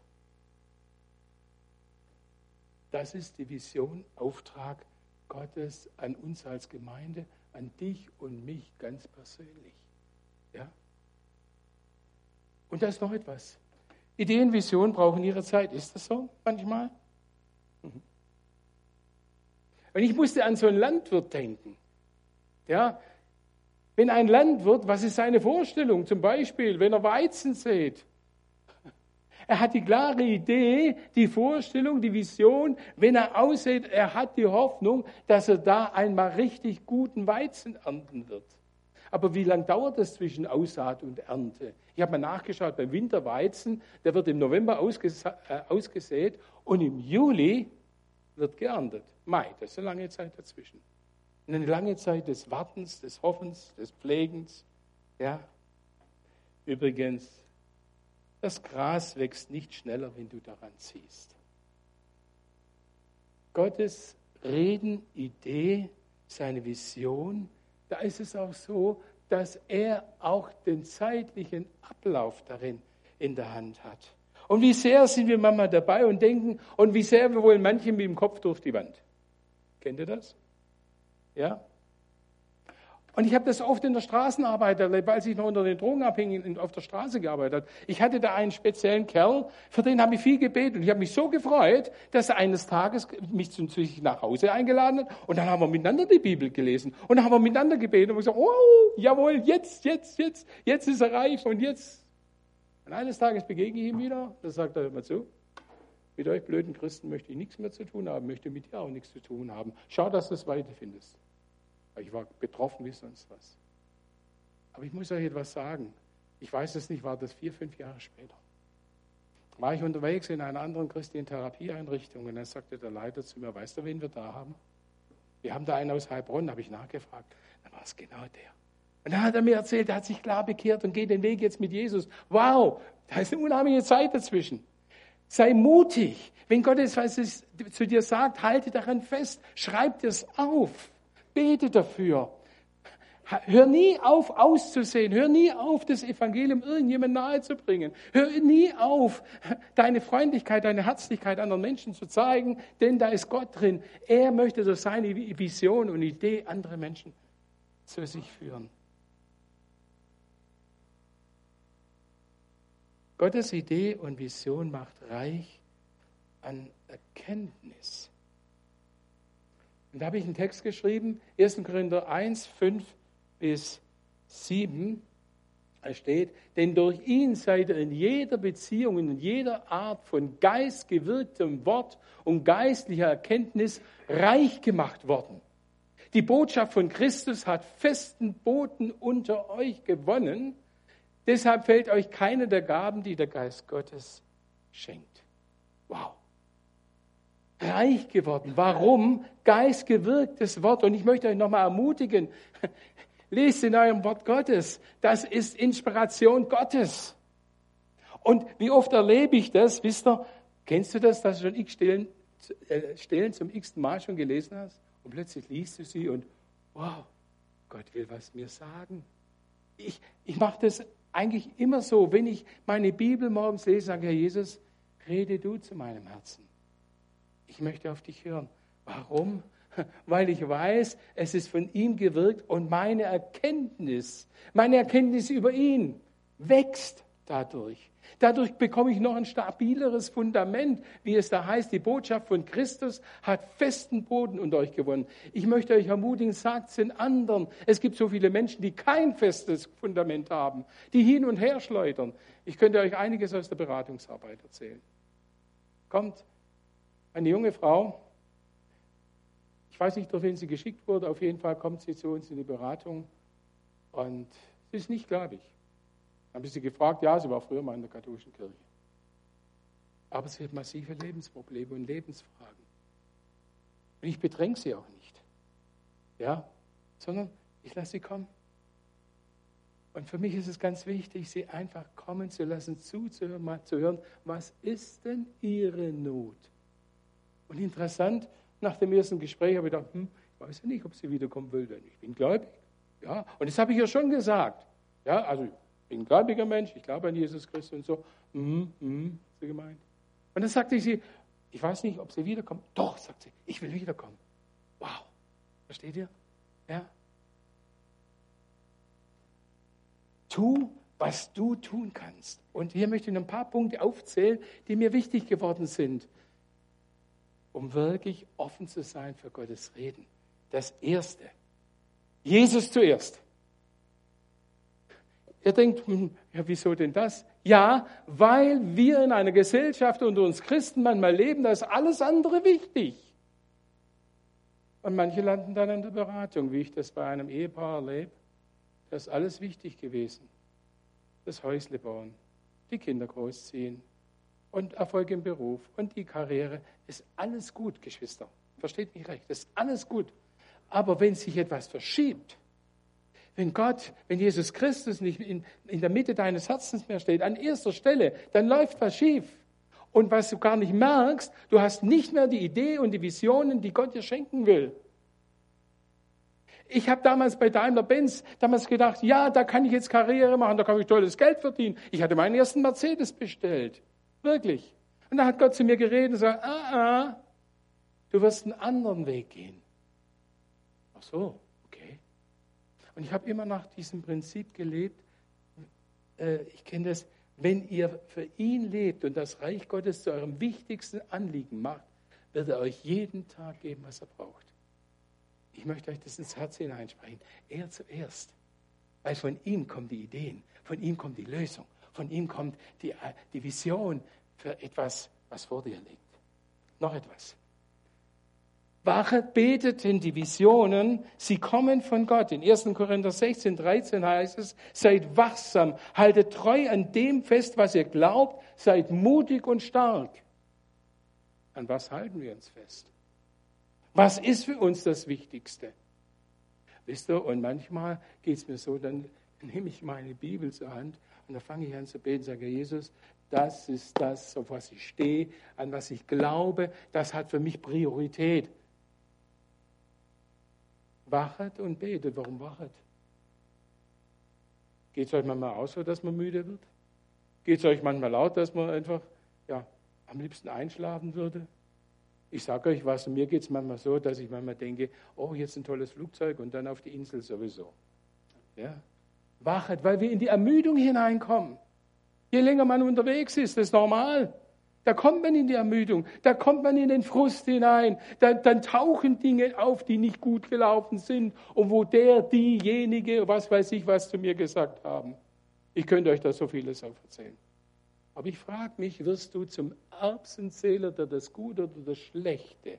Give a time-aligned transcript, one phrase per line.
[2.91, 4.85] das ist die Vision, Auftrag
[5.29, 7.25] Gottes an uns als Gemeinde,
[7.55, 9.73] an dich und mich ganz persönlich.
[10.53, 10.71] Ja?
[12.73, 13.59] Und da ist noch etwas.
[14.17, 15.75] Ideen, Visionen brauchen ihre Zeit.
[15.75, 16.89] Ist das so manchmal?
[17.83, 18.01] Mhm.
[19.93, 21.77] Und ich musste an so einen Landwirt denken.
[22.67, 22.99] Ja,
[23.95, 26.07] wenn ein Landwirt, was ist seine Vorstellung?
[26.07, 28.07] Zum Beispiel, wenn er Weizen sät.
[29.47, 34.47] Er hat die klare Idee, die Vorstellung, die Vision, wenn er aussät, er hat die
[34.47, 38.47] Hoffnung, dass er da einmal richtig guten Weizen ernten wird.
[39.13, 41.75] Aber wie lange dauert das zwischen Aussaat und Ernte?
[41.95, 47.71] Ich habe mal nachgeschaut, beim Winterweizen, der wird im November äh, ausgesät und im Juli
[48.37, 49.05] wird geerntet.
[49.27, 50.81] Mai, das ist eine lange Zeit dazwischen.
[51.47, 54.65] Eine lange Zeit des Wartens, des Hoffens, des Pflegens.
[55.19, 55.41] Ja.
[56.65, 57.45] Übrigens,
[58.41, 61.37] das Gras wächst nicht schneller, wenn du daran ziehst.
[63.53, 65.91] Gottes Reden, Idee,
[66.27, 67.51] seine Vision,
[67.93, 72.81] da ist es auch so, dass er auch den zeitlichen Ablauf darin
[73.19, 73.99] in der Hand hat.
[74.49, 77.93] Und wie sehr sind wir manchmal dabei und denken, und wie sehr wir wollen manche
[77.93, 79.03] mit dem Kopf durch die Wand.
[79.81, 80.35] Kennt ihr das?
[81.35, 81.61] Ja?
[83.15, 86.57] Und ich habe das oft in der Straßenarbeit erlebt, als ich noch unter den Drogenabhängigen
[86.57, 87.67] auf der Straße gearbeitet habe.
[87.87, 90.77] Ich hatte da einen speziellen Kerl, für den habe ich viel gebetet.
[90.77, 94.51] Und ich habe mich so gefreut, dass er eines Tages mich zu sich nach Hause
[94.51, 95.09] eingeladen hat.
[95.27, 96.95] Und dann haben wir miteinander die Bibel gelesen.
[97.07, 98.49] Und dann haben wir miteinander gebetet und gesagt, oh,
[98.97, 102.07] jawohl, jetzt, jetzt, jetzt, jetzt ist er reif und jetzt.
[102.87, 104.35] Und eines Tages begegne ich ihm wieder.
[104.41, 105.27] Da sagt er, mal zu,
[106.17, 108.89] mit euch blöden Christen möchte ich nichts mehr zu tun haben, möchte mit dir auch
[108.89, 109.75] nichts zu tun haben.
[109.89, 111.19] Schau, dass du es weiterfindest.
[111.97, 113.57] Ich war betroffen wie sonst was.
[114.73, 115.93] Aber ich muss euch etwas sagen.
[116.41, 118.35] Ich weiß es nicht, war das vier, fünf Jahre später.
[119.59, 123.55] War ich unterwegs in einer anderen christlichen Therapieeinrichtung und dann sagte der Leiter zu mir,
[123.55, 124.55] weißt du, wen wir da haben?
[125.43, 127.37] Wir haben da einen aus Heilbronn, habe ich nachgefragt.
[127.63, 128.51] Dann war es genau der.
[129.05, 131.41] Und dann hat er mir erzählt, er hat sich klar bekehrt und geht den Weg
[131.41, 132.09] jetzt mit Jesus.
[132.29, 134.65] Wow, da ist eine unheimliche Zeit dazwischen.
[135.29, 136.33] Sei mutig.
[136.49, 139.41] Wenn Gott etwas zu dir sagt, halte daran fest.
[139.55, 140.92] Schreib dir auf.
[141.35, 142.31] Bete dafür.
[143.25, 145.13] Hör nie auf, auszusehen.
[145.13, 147.93] Hör nie auf, das Evangelium irgendjemandem nahezubringen.
[148.13, 149.23] Hör nie auf,
[149.75, 153.83] deine Freundlichkeit, deine Herzlichkeit anderen Menschen zu zeigen, denn da ist Gott drin.
[154.07, 157.15] Er möchte durch seine Vision und Idee andere Menschen
[157.85, 158.69] zu sich führen.
[163.17, 165.61] Gottes Idee und Vision macht reich
[166.41, 168.12] an Erkenntnis.
[169.93, 171.63] Und da habe ich einen Text geschrieben, 1.
[171.65, 172.85] Korinther 1, 5
[173.39, 173.81] bis
[174.27, 175.03] 7.
[175.83, 181.67] Da steht, denn durch ihn seid ihr in jeder Beziehung, in jeder Art von geistgewirktem
[181.67, 185.41] Wort und geistlicher Erkenntnis reich gemacht worden.
[186.15, 190.55] Die Botschaft von Christus hat festen Boden unter euch gewonnen.
[191.27, 194.23] Deshalb fällt euch keine der Gaben, die der Geist Gottes
[194.71, 195.25] schenkt.
[195.89, 196.22] Wow
[197.63, 198.53] reich geworden.
[198.57, 199.25] Warum?
[199.45, 200.85] Geistgewirktes Wort.
[200.85, 202.29] Und ich möchte euch nochmal ermutigen,
[203.31, 204.81] lest in eurem Wort Gottes.
[205.01, 207.17] Das ist Inspiration Gottes.
[208.23, 209.83] Und wie oft erlebe ich das?
[209.83, 210.25] Wisst ihr,
[210.67, 212.09] kennst du das, dass du schon x Stellen,
[212.69, 214.81] äh, Stellen zum x Mal schon gelesen hast?
[215.03, 216.25] Und plötzlich liest du sie und
[216.75, 217.05] wow,
[217.69, 219.05] Gott will was mir sagen.
[219.77, 224.15] Ich, ich mache das eigentlich immer so, wenn ich meine Bibel morgens lese, sage Herr
[224.15, 224.61] Jesus,
[225.09, 226.52] rede du zu meinem Herzen
[227.53, 228.49] ich möchte auf dich hören.
[228.87, 229.43] Warum?
[230.07, 236.01] Weil ich weiß, es ist von ihm gewirkt und meine Erkenntnis, meine Erkenntnis über ihn
[236.39, 237.91] wächst dadurch.
[238.19, 241.71] Dadurch bekomme ich noch ein stabileres Fundament, wie es da heißt.
[241.73, 245.07] Die Botschaft von Christus hat festen Boden unter euch gewonnen.
[245.35, 247.49] Ich möchte euch ermutigen, sagt es den anderen.
[247.67, 252.15] Es gibt so viele Menschen, die kein festes Fundament haben, die hin und her schleudern.
[252.47, 254.81] Ich könnte euch einiges aus der Beratungsarbeit erzählen.
[255.91, 256.25] Kommt
[257.13, 258.01] eine junge Frau,
[259.71, 262.37] ich weiß nicht, wen sie geschickt wurde, auf jeden Fall kommt sie zu uns in
[262.37, 263.09] die Beratung
[263.91, 264.29] und
[264.71, 265.41] sie ist nicht gläubig.
[266.33, 268.55] Dann habe ich sie gefragt, ja, sie war früher mal in der katholischen Kirche.
[270.11, 272.63] Aber sie hat massive Lebensprobleme und Lebensfragen.
[274.03, 275.21] Und ich bedränge sie auch nicht.
[276.19, 276.49] Ja,
[276.99, 277.31] sondern
[277.63, 278.27] ich lasse sie kommen.
[279.95, 283.79] Und für mich ist es ganz wichtig, sie einfach kommen zu lassen, zuzuhören, mal zu
[283.79, 286.52] hören, was ist denn ihre Not?
[287.53, 288.27] Und interessant,
[288.63, 291.53] nach dem ersten Gespräch habe ich gedacht, hm, ich weiß ja nicht, ob sie wiederkommen
[291.53, 292.49] will, denn ich bin gläubig.
[293.03, 294.67] Ja, und das habe ich ihr schon gesagt.
[295.05, 295.47] Ja, also
[295.87, 298.03] bin ein gläubiger Mensch, ich glaube an Jesus Christus und so.
[298.33, 299.79] Mhm, mhm, sie gemeint.
[300.35, 301.03] Und dann sagte ich sie,
[301.51, 302.63] ich weiß nicht, ob sie wiederkommt.
[302.73, 304.17] Doch, sagt sie, ich will wiederkommen.
[304.79, 305.05] Wow,
[305.67, 306.09] versteht ihr?
[306.69, 306.89] Ja.
[310.31, 312.41] Tu, was du tun kannst.
[312.55, 314.39] Und hier möchte ich ein paar Punkte aufzählen,
[314.69, 316.09] die mir wichtig geworden sind,
[317.53, 320.05] um wirklich offen zu sein für Gottes Reden.
[320.51, 321.25] Das Erste,
[322.25, 323.21] Jesus zuerst.
[325.45, 327.25] Ihr denkt, hm, ja, wieso denn das?
[327.43, 332.45] Ja, weil wir in einer Gesellschaft unter uns Christen manchmal leben, da ist alles andere
[332.45, 332.95] wichtig.
[334.83, 338.11] Und manche landen dann in der Beratung, wie ich das bei einem Ehepaar erlebe.
[338.91, 340.29] Das ist alles wichtig gewesen.
[341.25, 342.15] Das Häusle bauen,
[342.71, 343.83] die Kinder großziehen
[344.53, 346.61] und Erfolg im Beruf und die Karriere.
[346.87, 348.29] Ist alles gut, Geschwister.
[348.59, 350.13] Versteht mich recht, ist alles gut.
[350.69, 352.39] Aber wenn sich etwas verschiebt,
[353.35, 357.35] wenn Gott, wenn Jesus Christus nicht in, in der Mitte deines Herzens mehr steht, an
[357.35, 359.25] erster Stelle, dann läuft was schief.
[359.91, 363.61] Und was du gar nicht merkst, du hast nicht mehr die Idee und die Visionen,
[363.61, 364.75] die Gott dir schenken will.
[366.69, 370.65] Ich habe damals bei Daimler-Benz damals gedacht, ja, da kann ich jetzt Karriere machen, da
[370.65, 371.77] kann ich tolles Geld verdienen.
[371.91, 373.83] Ich hatte meinen ersten Mercedes bestellt.
[374.23, 374.75] Wirklich.
[375.11, 377.25] Und da hat Gott zu mir geredet und gesagt, ah, ah,
[378.11, 379.61] du wirst einen anderen Weg gehen.
[380.95, 381.41] Ach so.
[382.95, 385.03] Und ich habe immer nach diesem Prinzip gelebt.
[386.19, 387.07] Äh, ich kenne das,
[387.37, 391.87] wenn ihr für ihn lebt und das Reich Gottes zu eurem wichtigsten Anliegen macht,
[392.33, 394.47] wird er euch jeden Tag geben, was er braucht.
[395.53, 397.21] Ich möchte euch das ins Herz hineinsprechen.
[397.49, 398.33] Er zuerst.
[399.03, 402.91] Weil von ihm kommen die Ideen, von ihm kommt die Lösung, von ihm kommt die,
[402.91, 404.03] äh, die Vision
[404.37, 405.99] für etwas, was vor dir liegt.
[406.81, 407.37] Noch etwas.
[408.85, 412.33] Wachet, betet in die Visionen, sie kommen von Gott.
[412.33, 412.65] In 1.
[412.75, 418.43] Korinther 16, 13 heißt es, seid wachsam, haltet treu an dem fest, was ihr glaubt,
[418.57, 420.11] seid mutig und stark.
[421.55, 422.89] An was halten wir uns fest?
[423.95, 425.73] Was ist für uns das Wichtigste?
[426.87, 429.05] Wisst ihr, und manchmal geht es mir so, dann
[429.43, 432.93] nehme ich meine Bibel zur Hand und dann fange ich an zu beten sage, Jesus,
[433.31, 437.63] das ist das, auf was ich stehe, an was ich glaube, das hat für mich
[437.63, 438.51] Priorität.
[441.07, 442.17] Wachet und betet.
[442.17, 442.73] Warum wachet?
[444.93, 446.61] Geht es euch manchmal aus, so dass man müde wird?
[447.45, 449.01] Geht es euch manchmal laut, dass man einfach
[449.49, 449.67] ja,
[450.07, 451.47] am liebsten einschlafen würde?
[452.31, 455.57] Ich sage euch was, mir geht es manchmal so, dass ich manchmal denke, oh, jetzt
[455.57, 457.73] ein tolles Flugzeug und dann auf die Insel sowieso.
[458.57, 458.81] Ja?
[459.45, 461.59] Wachet, weil wir in die Ermüdung hineinkommen.
[462.31, 464.33] Je länger man unterwegs ist, das ist normal.
[464.85, 468.63] Da kommt man in die Ermüdung, da kommt man in den Frust hinein, dann, dann
[468.63, 473.87] tauchen Dinge auf, die nicht gut gelaufen sind und wo der, diejenige, was weiß ich,
[473.87, 475.15] was zu mir gesagt haben.
[475.75, 477.37] Ich könnte euch da so vieles auch erzählen.
[478.15, 482.79] Aber ich frage mich, wirst du zum Erbsenzähler, der das Gute oder das Schlechte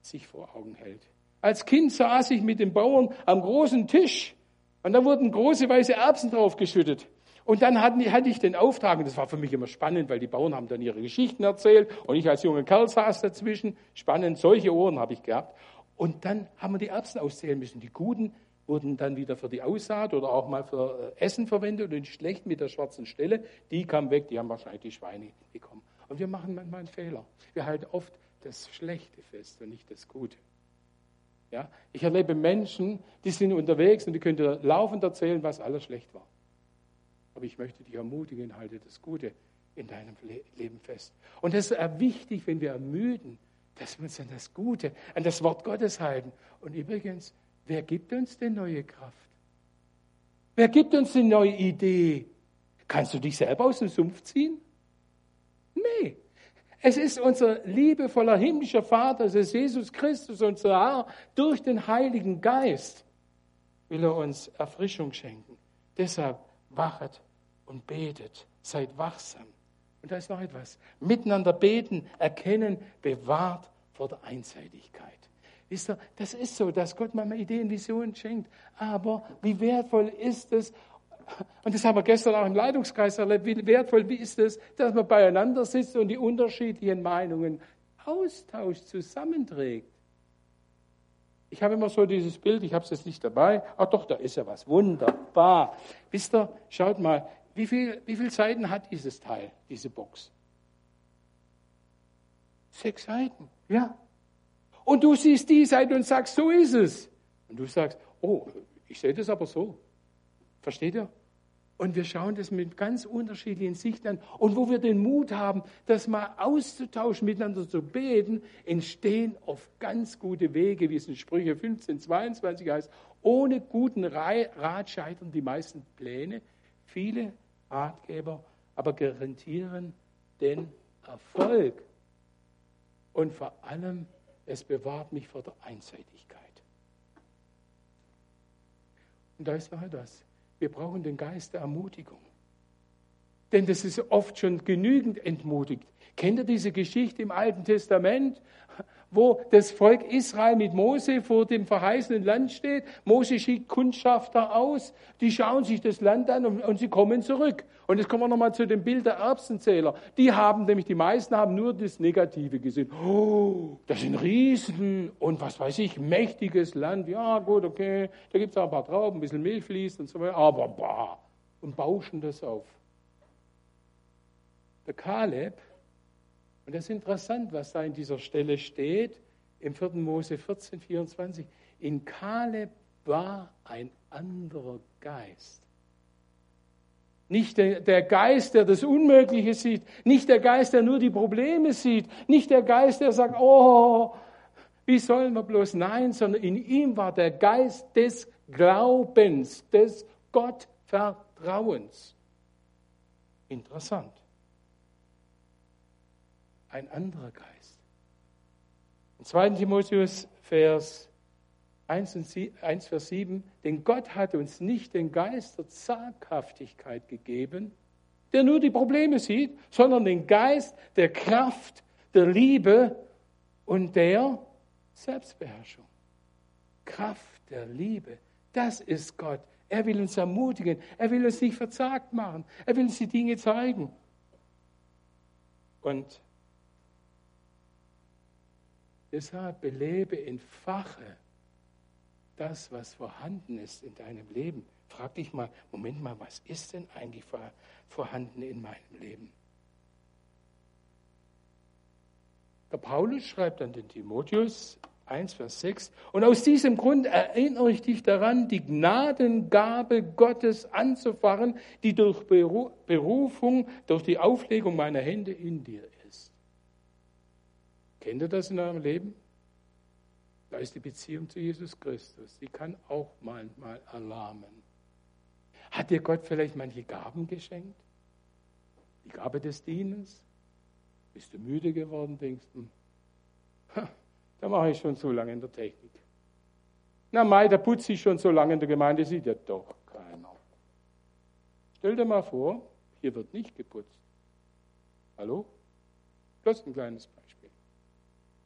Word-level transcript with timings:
sich 0.00 0.26
vor 0.26 0.56
Augen 0.56 0.74
hält? 0.74 1.06
Als 1.42 1.66
Kind 1.66 1.92
saß 1.92 2.30
ich 2.30 2.42
mit 2.42 2.58
den 2.58 2.72
Bauern 2.72 3.10
am 3.26 3.40
großen 3.42 3.86
Tisch 3.86 4.34
und 4.82 4.92
da 4.92 5.04
wurden 5.04 5.30
große 5.30 5.68
weiße 5.68 5.94
Erbsen 5.94 6.30
draufgeschüttet. 6.30 7.08
Und 7.44 7.62
dann 7.62 7.80
hatte 7.80 8.28
ich 8.28 8.38
den 8.38 8.54
Auftrag, 8.54 8.98
und 8.98 9.06
das 9.06 9.16
war 9.16 9.26
für 9.26 9.36
mich 9.36 9.52
immer 9.52 9.66
spannend, 9.66 10.08
weil 10.08 10.20
die 10.20 10.28
Bauern 10.28 10.54
haben 10.54 10.68
dann 10.68 10.80
ihre 10.80 11.00
Geschichten 11.00 11.42
erzählt 11.42 11.90
und 12.06 12.14
ich 12.14 12.28
als 12.28 12.42
junger 12.44 12.62
Kerl 12.62 12.88
saß 12.88 13.20
dazwischen. 13.20 13.76
Spannend, 13.94 14.38
solche 14.38 14.72
Ohren 14.72 14.98
habe 14.98 15.12
ich 15.12 15.22
gehabt. 15.22 15.56
Und 15.96 16.24
dann 16.24 16.48
haben 16.56 16.74
wir 16.74 16.78
die 16.78 16.88
Erbsen 16.88 17.20
auszählen 17.20 17.58
müssen. 17.58 17.80
Die 17.80 17.88
guten 17.88 18.32
wurden 18.66 18.96
dann 18.96 19.16
wieder 19.16 19.36
für 19.36 19.48
die 19.48 19.60
Aussaat 19.60 20.14
oder 20.14 20.32
auch 20.32 20.48
mal 20.48 20.62
für 20.62 21.12
äh, 21.16 21.24
Essen 21.24 21.46
verwendet 21.46 21.92
und 21.92 22.02
die 22.02 22.10
schlechten 22.10 22.48
mit 22.48 22.60
der 22.60 22.68
schwarzen 22.68 23.06
Stelle, 23.06 23.44
die 23.70 23.84
kamen 23.84 24.10
weg, 24.10 24.28
die 24.28 24.38
haben 24.38 24.48
wahrscheinlich 24.48 24.82
die 24.82 24.92
Schweine 24.92 25.28
bekommen. 25.52 25.82
Und 26.08 26.18
wir 26.20 26.28
machen 26.28 26.54
manchmal 26.54 26.80
einen 26.80 26.88
Fehler. 26.88 27.24
Wir 27.54 27.66
halten 27.66 27.86
oft 27.90 28.12
das 28.42 28.68
Schlechte 28.72 29.20
fest 29.22 29.60
und 29.62 29.70
nicht 29.70 29.90
das 29.90 30.06
Gute. 30.08 30.36
Ja? 31.52 31.70
Ich 31.92 32.02
erlebe 32.02 32.34
Menschen, 32.34 32.98
die 33.24 33.30
sind 33.30 33.52
unterwegs 33.52 34.06
und 34.06 34.14
die 34.14 34.18
können 34.18 34.36
dir 34.36 34.58
laufend 34.62 35.04
erzählen, 35.04 35.42
was 35.42 35.60
alles 35.60 35.84
schlecht 35.84 36.12
war. 36.14 36.26
Aber 37.34 37.44
ich 37.44 37.58
möchte 37.58 37.84
dich 37.84 37.94
ermutigen, 37.94 38.56
halte 38.56 38.80
das 38.80 39.00
Gute 39.00 39.32
in 39.76 39.86
deinem 39.86 40.16
Leben 40.56 40.80
fest. 40.80 41.12
Und 41.40 41.54
es 41.54 41.70
ist 41.70 41.78
wichtig, 41.98 42.46
wenn 42.46 42.60
wir 42.60 42.72
ermüden, 42.72 43.38
dass 43.76 43.98
wir 43.98 44.04
uns 44.04 44.18
an 44.18 44.28
das 44.30 44.52
Gute, 44.52 44.92
an 45.14 45.22
das 45.22 45.42
Wort 45.42 45.64
Gottes 45.64 46.00
halten. 46.00 46.32
Und 46.60 46.74
übrigens, 46.74 47.34
wer 47.66 47.82
gibt 47.82 48.12
uns 48.12 48.36
denn 48.38 48.54
neue 48.54 48.82
Kraft? 48.84 49.16
Wer 50.56 50.68
gibt 50.68 50.94
uns 50.94 51.12
die 51.12 51.22
neue 51.22 51.54
Idee? 51.56 52.26
Kannst 52.86 53.14
du 53.14 53.18
dich 53.18 53.36
selber 53.36 53.66
aus 53.66 53.78
dem 53.78 53.88
Sumpf 53.88 54.22
ziehen? 54.22 54.58
Nee. 55.74 56.16
Es 56.84 56.96
ist 56.96 57.20
unser 57.20 57.64
liebevoller 57.64 58.36
himmlischer 58.36 58.82
Vater, 58.82 59.26
es 59.26 59.36
ist 59.36 59.52
Jesus 59.52 59.92
Christus, 59.92 60.42
unser 60.42 60.70
Herr, 60.70 61.06
durch 61.36 61.62
den 61.62 61.86
Heiligen 61.86 62.40
Geist 62.40 63.04
will 63.88 64.02
er 64.02 64.16
uns 64.16 64.48
Erfrischung 64.58 65.12
schenken. 65.12 65.56
Deshalb 65.96 66.38
wachet 66.70 67.20
und 67.66 67.86
betet, 67.86 68.46
seid 68.62 68.98
wachsam. 68.98 69.46
Und 70.02 70.10
da 70.10 70.16
ist 70.16 70.28
noch 70.28 70.40
etwas. 70.40 70.76
Miteinander 70.98 71.52
beten, 71.52 72.04
erkennen, 72.18 72.78
bewahrt 73.00 73.70
vor 73.92 74.08
der 74.08 74.24
Einseitigkeit. 74.24 75.12
Wisst 75.68 75.88
ihr, 75.88 75.98
das 76.16 76.34
ist 76.34 76.56
so, 76.56 76.70
dass 76.72 76.96
Gott 76.96 77.14
manchmal 77.14 77.38
Ideen, 77.38 77.70
Visionen 77.70 78.14
schenkt. 78.14 78.50
Aber 78.76 79.24
wie 79.40 79.58
wertvoll 79.60 80.08
ist 80.08 80.52
es, 80.52 80.72
und 81.64 81.74
das 81.74 81.84
haben 81.84 81.96
wir 81.96 82.02
gestern 82.02 82.34
auch 82.34 82.46
im 82.46 82.54
Leitungskreis 82.54 83.18
erlebt, 83.18 83.44
wie 83.44 83.66
wertvoll 83.66 84.10
ist 84.12 84.38
es, 84.38 84.58
dass 84.76 84.94
man 84.94 85.06
beieinander 85.06 85.64
sitzt 85.64 85.96
und 85.96 86.08
die 86.08 86.18
unterschiedlichen 86.18 87.02
Meinungen 87.02 87.60
austauscht, 88.04 88.86
zusammenträgt. 88.86 89.88
Ich 91.50 91.62
habe 91.62 91.74
immer 91.74 91.90
so 91.90 92.06
dieses 92.06 92.38
Bild, 92.38 92.62
ich 92.62 92.72
habe 92.72 92.84
es 92.84 92.90
jetzt 92.90 93.04
nicht 93.04 93.22
dabei. 93.22 93.62
Ach 93.76 93.86
doch, 93.86 94.06
da 94.06 94.14
ist 94.14 94.36
ja 94.36 94.46
was. 94.46 94.66
Wunderbar. 94.66 95.76
Wisst 96.10 96.34
ihr, 96.34 96.48
schaut 96.70 96.98
mal, 96.98 97.28
wie 97.54 97.66
viele 97.66 98.00
wie 98.06 98.16
viel 98.16 98.30
Seiten 98.30 98.70
hat 98.70 98.90
dieses 98.90 99.20
Teil, 99.20 99.50
diese 99.68 99.90
Box? 99.90 100.32
Sechs 102.70 103.04
Seiten, 103.04 103.48
ja. 103.68 103.94
Und 104.84 105.04
du 105.04 105.14
siehst 105.14 105.50
die 105.50 105.66
Seite 105.66 105.94
und 105.94 106.04
sagst, 106.04 106.34
so 106.34 106.50
ist 106.50 106.72
es. 106.72 107.10
Und 107.48 107.58
du 107.58 107.66
sagst, 107.66 107.98
oh, 108.22 108.46
ich 108.88 108.98
sehe 108.98 109.12
das 109.12 109.28
aber 109.28 109.46
so. 109.46 109.78
Versteht 110.62 110.94
ihr? 110.94 111.08
Und 111.76 111.96
wir 111.96 112.04
schauen 112.04 112.36
das 112.36 112.52
mit 112.52 112.76
ganz 112.76 113.04
unterschiedlichen 113.04 113.74
Sichten 113.74 114.06
an. 114.06 114.20
Und 114.38 114.54
wo 114.54 114.70
wir 114.70 114.78
den 114.78 114.98
Mut 114.98 115.32
haben, 115.32 115.64
das 115.86 116.06
mal 116.06 116.32
auszutauschen, 116.38 117.26
miteinander 117.26 117.68
zu 117.68 117.82
beten, 117.82 118.42
entstehen 118.64 119.36
auf 119.46 119.68
ganz 119.80 120.18
gute 120.18 120.54
Wege, 120.54 120.88
wie 120.90 120.96
es 120.96 121.08
in 121.08 121.16
Sprüche 121.16 121.56
15, 121.56 121.98
22 121.98 122.68
heißt. 122.70 122.90
Ohne 123.22 123.60
guten 123.60 124.04
Rat 124.04 124.90
scheitern 124.90 125.32
die 125.32 125.42
meisten 125.42 125.84
Pläne. 125.96 126.40
Viele 126.86 127.32
Ratgeber 127.68 128.44
aber 128.76 128.92
garantieren 128.92 129.92
den 130.40 130.68
Erfolg. 131.06 131.82
Und 133.12 133.32
vor 133.32 133.52
allem, 133.62 134.06
es 134.46 134.62
bewahrt 134.62 135.12
mich 135.12 135.26
vor 135.26 135.42
der 135.42 135.54
Einseitigkeit. 135.62 136.62
Und 139.38 139.48
da 139.48 139.54
ist 139.54 139.72
noch 139.72 139.82
etwas. 139.82 140.24
Wir 140.62 140.70
brauchen 140.70 141.02
den 141.02 141.16
Geist 141.16 141.54
der 141.54 141.62
Ermutigung. 141.62 142.20
Denn 143.50 143.66
das 143.66 143.84
ist 143.84 143.98
oft 144.12 144.38
schon 144.38 144.64
genügend 144.64 145.18
entmutigt. 145.26 145.82
Kennt 146.16 146.38
ihr 146.38 146.44
diese 146.44 146.70
Geschichte 146.70 147.20
im 147.20 147.32
Alten 147.32 147.64
Testament, 147.64 148.40
wo 149.12 149.40
das 149.50 149.70
Volk 149.70 150.02
Israel 150.10 150.56
mit 150.56 150.74
Mose 150.74 151.22
vor 151.22 151.46
dem 151.46 151.66
verheißenen 151.66 152.24
Land 152.24 152.50
steht? 152.50 152.84
Mose 153.04 153.38
schickt 153.38 153.68
Kundschafter 153.68 154.56
aus, 154.56 154.92
die 155.20 155.30
schauen 155.30 155.64
sich 155.64 155.80
das 155.80 156.00
Land 156.00 156.28
an 156.30 156.44
und, 156.46 156.64
und 156.64 156.78
sie 156.78 156.88
kommen 156.88 157.22
zurück. 157.22 157.64
Und 157.86 157.98
jetzt 157.98 158.08
kommen 158.08 158.22
wir 158.22 158.28
nochmal 158.28 158.54
zu 158.54 158.66
dem 158.66 158.82
Bild 158.82 159.06
der 159.06 159.14
Erbsenzähler. 159.14 159.94
Die 160.16 160.32
haben 160.32 160.64
nämlich, 160.64 160.86
die 160.86 160.94
meisten 160.94 161.36
haben 161.36 161.54
nur 161.54 161.74
das 161.74 162.00
Negative 162.00 162.58
gesehen. 162.58 162.90
Oh, 163.04 163.78
das 163.86 164.00
sind 164.00 164.14
Riesen 164.14 165.10
und 165.18 165.40
was 165.40 165.60
weiß 165.60 165.78
ich, 165.80 165.98
mächtiges 165.98 166.74
Land. 166.74 167.08
Ja, 167.08 167.38
gut, 167.38 167.64
okay, 167.64 168.08
da 168.32 168.38
gibt 168.38 168.52
es 168.52 168.56
auch 168.56 168.64
ein 168.64 168.70
paar 168.70 168.84
Trauben, 168.84 169.18
ein 169.18 169.20
bisschen 169.20 169.42
Milch 169.42 169.64
fließt 169.64 170.00
und 170.00 170.08
so 170.08 170.18
weiter. 170.20 170.36
Aber 170.36 170.68
bah, 170.68 171.18
und 171.60 171.76
bauschen 171.76 172.20
das 172.20 172.42
auf. 172.42 172.64
Der 174.86 174.94
Kaleb, 174.94 175.54
und 176.66 176.74
das 176.74 176.84
ist 176.84 176.90
interessant, 176.90 177.52
was 177.52 177.72
da 177.72 177.82
in 177.82 177.92
dieser 177.92 178.18
Stelle 178.18 178.56
steht, 178.58 179.20
im 179.60 179.74
4. 179.74 179.90
Mose 179.90 180.38
14, 180.38 180.80
24. 180.80 181.46
In 181.80 182.04
Kaleb 182.04 182.70
war 183.04 183.50
ein 183.64 183.90
anderer 184.10 184.78
Geist. 185.00 185.62
Nicht 187.28 187.56
der, 187.56 187.80
der, 187.80 188.02
Geist, 188.02 188.54
der 188.54 188.64
das 188.64 188.84
Unmögliche 188.84 189.54
sieht, 189.54 189.82
nicht 190.04 190.28
der 190.28 190.38
Geist, 190.38 190.74
der 190.74 190.82
nur 190.82 190.98
die 190.98 191.10
Probleme 191.10 191.72
sieht, 191.72 192.06
nicht 192.28 192.50
der 192.50 192.62
Geist, 192.62 193.00
der 193.00 193.12
sagt, 193.12 193.36
oh, 193.40 194.14
wie 194.84 194.98
sollen 194.98 195.32
wir 195.32 195.42
bloß? 195.42 195.74
Nein, 195.74 196.12
sondern 196.12 196.42
in 196.42 196.56
ihm 196.56 196.96
war 196.96 197.12
der 197.12 197.30
Geist 197.30 197.86
des 197.96 198.28
Glaubens, 198.50 199.68
des 199.70 200.04
Gottvertrauens. 200.30 202.14
Interessant. 203.48 204.21
Ein 206.72 206.90
anderer 206.90 207.30
Geist. 207.30 207.78
In 209.18 209.26
2. 209.26 209.50
Timotheus, 209.50 210.26
Vers 210.40 211.10
1, 211.86 212.16
und 212.16 212.26
1, 212.62 212.88
Vers 212.88 213.08
7, 213.08 213.44
denn 213.62 213.84
Gott 213.84 214.14
hat 214.14 214.34
uns 214.34 214.58
nicht 214.58 214.94
den 214.94 215.12
Geist 215.12 215.58
der 215.58 215.68
Zaghaftigkeit 215.68 217.06
gegeben, 217.08 217.72
der 218.32 218.42
nur 218.42 218.58
die 218.58 218.70
Probleme 218.70 219.18
sieht, 219.18 219.58
sondern 219.70 220.06
den 220.06 220.26
Geist 220.26 220.74
der 220.96 221.12
Kraft, 221.12 221.84
der 222.14 222.24
Liebe 222.26 222.96
und 223.66 223.94
der 223.94 224.38
Selbstbeherrschung. 224.94 225.84
Kraft 226.86 227.50
der 227.50 227.66
Liebe, 227.66 228.16
das 228.54 228.80
ist 228.80 229.18
Gott. 229.18 229.40
Er 229.68 229.84
will 229.84 230.00
uns 230.00 230.16
ermutigen, 230.16 230.80
er 230.96 231.10
will 231.10 231.22
uns 231.26 231.38
nicht 231.42 231.56
verzagt 231.56 232.14
machen, 232.14 232.46
er 232.64 232.74
will 232.76 232.84
uns 232.84 232.96
die 232.96 233.06
Dinge 233.06 233.36
zeigen. 233.36 233.92
Und 235.82 236.21
deshalb 239.12 239.60
belebe, 239.60 240.24
entfache 240.26 241.16
das, 242.36 242.72
was 242.72 242.94
vorhanden 242.94 243.58
ist 243.58 243.84
in 243.84 243.94
deinem 243.94 244.28
Leben. 244.32 244.66
Frag 244.88 245.14
dich 245.14 245.32
mal, 245.32 245.48
Moment 245.70 246.02
mal, 246.02 246.18
was 246.18 246.40
ist 246.46 246.72
denn 246.72 246.88
eigentlich 246.94 247.24
vorhanden 247.88 248.42
in 248.42 248.60
meinem 248.60 248.98
Leben? 248.98 249.30
Der 252.70 252.78
Paulus 252.78 253.24
schreibt 253.26 253.60
an 253.60 253.72
den 253.72 253.86
Timotheus 253.86 254.78
1, 255.04 255.34
Vers 255.34 255.60
6, 255.60 255.92
und 256.12 256.24
aus 256.24 256.42
diesem 256.42 256.76
Grund 256.76 257.04
erinnere 257.04 257.70
ich 257.70 257.82
dich 257.82 258.02
daran, 258.02 258.48
die 258.48 258.60
Gnadengabe 258.60 260.02
Gottes 260.02 260.72
anzufachen, 260.72 261.58
die 261.82 261.94
durch 261.94 262.24
Berufung, 262.24 263.68
durch 263.86 264.02
die 264.04 264.16
Auflegung 264.16 264.74
meiner 264.74 265.00
Hände 265.00 265.32
in 265.32 265.64
dir. 265.64 265.82
Kennt 268.02 268.20
ihr 268.20 268.26
das 268.26 268.50
in 268.50 268.58
eurem 268.58 268.82
Leben? 268.82 269.14
Da 270.50 270.58
ist 270.58 270.74
die 270.74 270.80
Beziehung 270.80 271.28
zu 271.28 271.38
Jesus 271.38 271.78
Christus. 271.78 272.36
Die 272.40 272.48
kann 272.48 272.76
auch 272.88 273.12
manchmal 273.20 273.80
erlahmen. 273.92 274.64
Hat 275.70 275.88
dir 275.88 276.00
Gott 276.00 276.26
vielleicht 276.26 276.56
manche 276.56 276.82
Gaben 276.82 277.28
geschenkt? 277.28 277.80
Die 279.04 279.08
Gabe 279.08 279.40
des 279.40 279.62
Dienens? 279.62 280.20
Bist 281.14 281.32
du 281.32 281.38
müde 281.38 281.72
geworden, 281.72 282.18
denkst 282.18 282.48
du, 282.52 282.66
hm, 283.74 283.88
da 284.40 284.48
mache 284.48 284.70
ich 284.70 284.78
schon 284.78 284.96
so 284.96 285.12
lange 285.12 285.32
in 285.32 285.40
der 285.40 285.52
Technik. 285.52 285.92
Na, 287.12 287.22
Mai, 287.22 287.46
da 287.46 287.56
putze 287.56 287.92
ich 287.92 288.02
schon 288.02 288.18
so 288.18 288.32
lange 288.32 288.54
in 288.54 288.58
der 288.58 288.68
Gemeinde, 288.68 289.04
sieht 289.04 289.26
ja 289.26 289.34
doch 289.34 289.76
keiner. 289.86 290.34
Stell 291.78 291.94
dir 291.94 292.04
mal 292.04 292.22
vor, 292.22 292.68
hier 293.00 293.14
wird 293.14 293.32
nicht 293.32 293.54
geputzt. 293.54 293.94
Hallo? 295.16 295.46
Bloß 296.42 296.66
ein 296.66 296.72
kleines 296.72 297.06
Beispiel. 297.06 297.21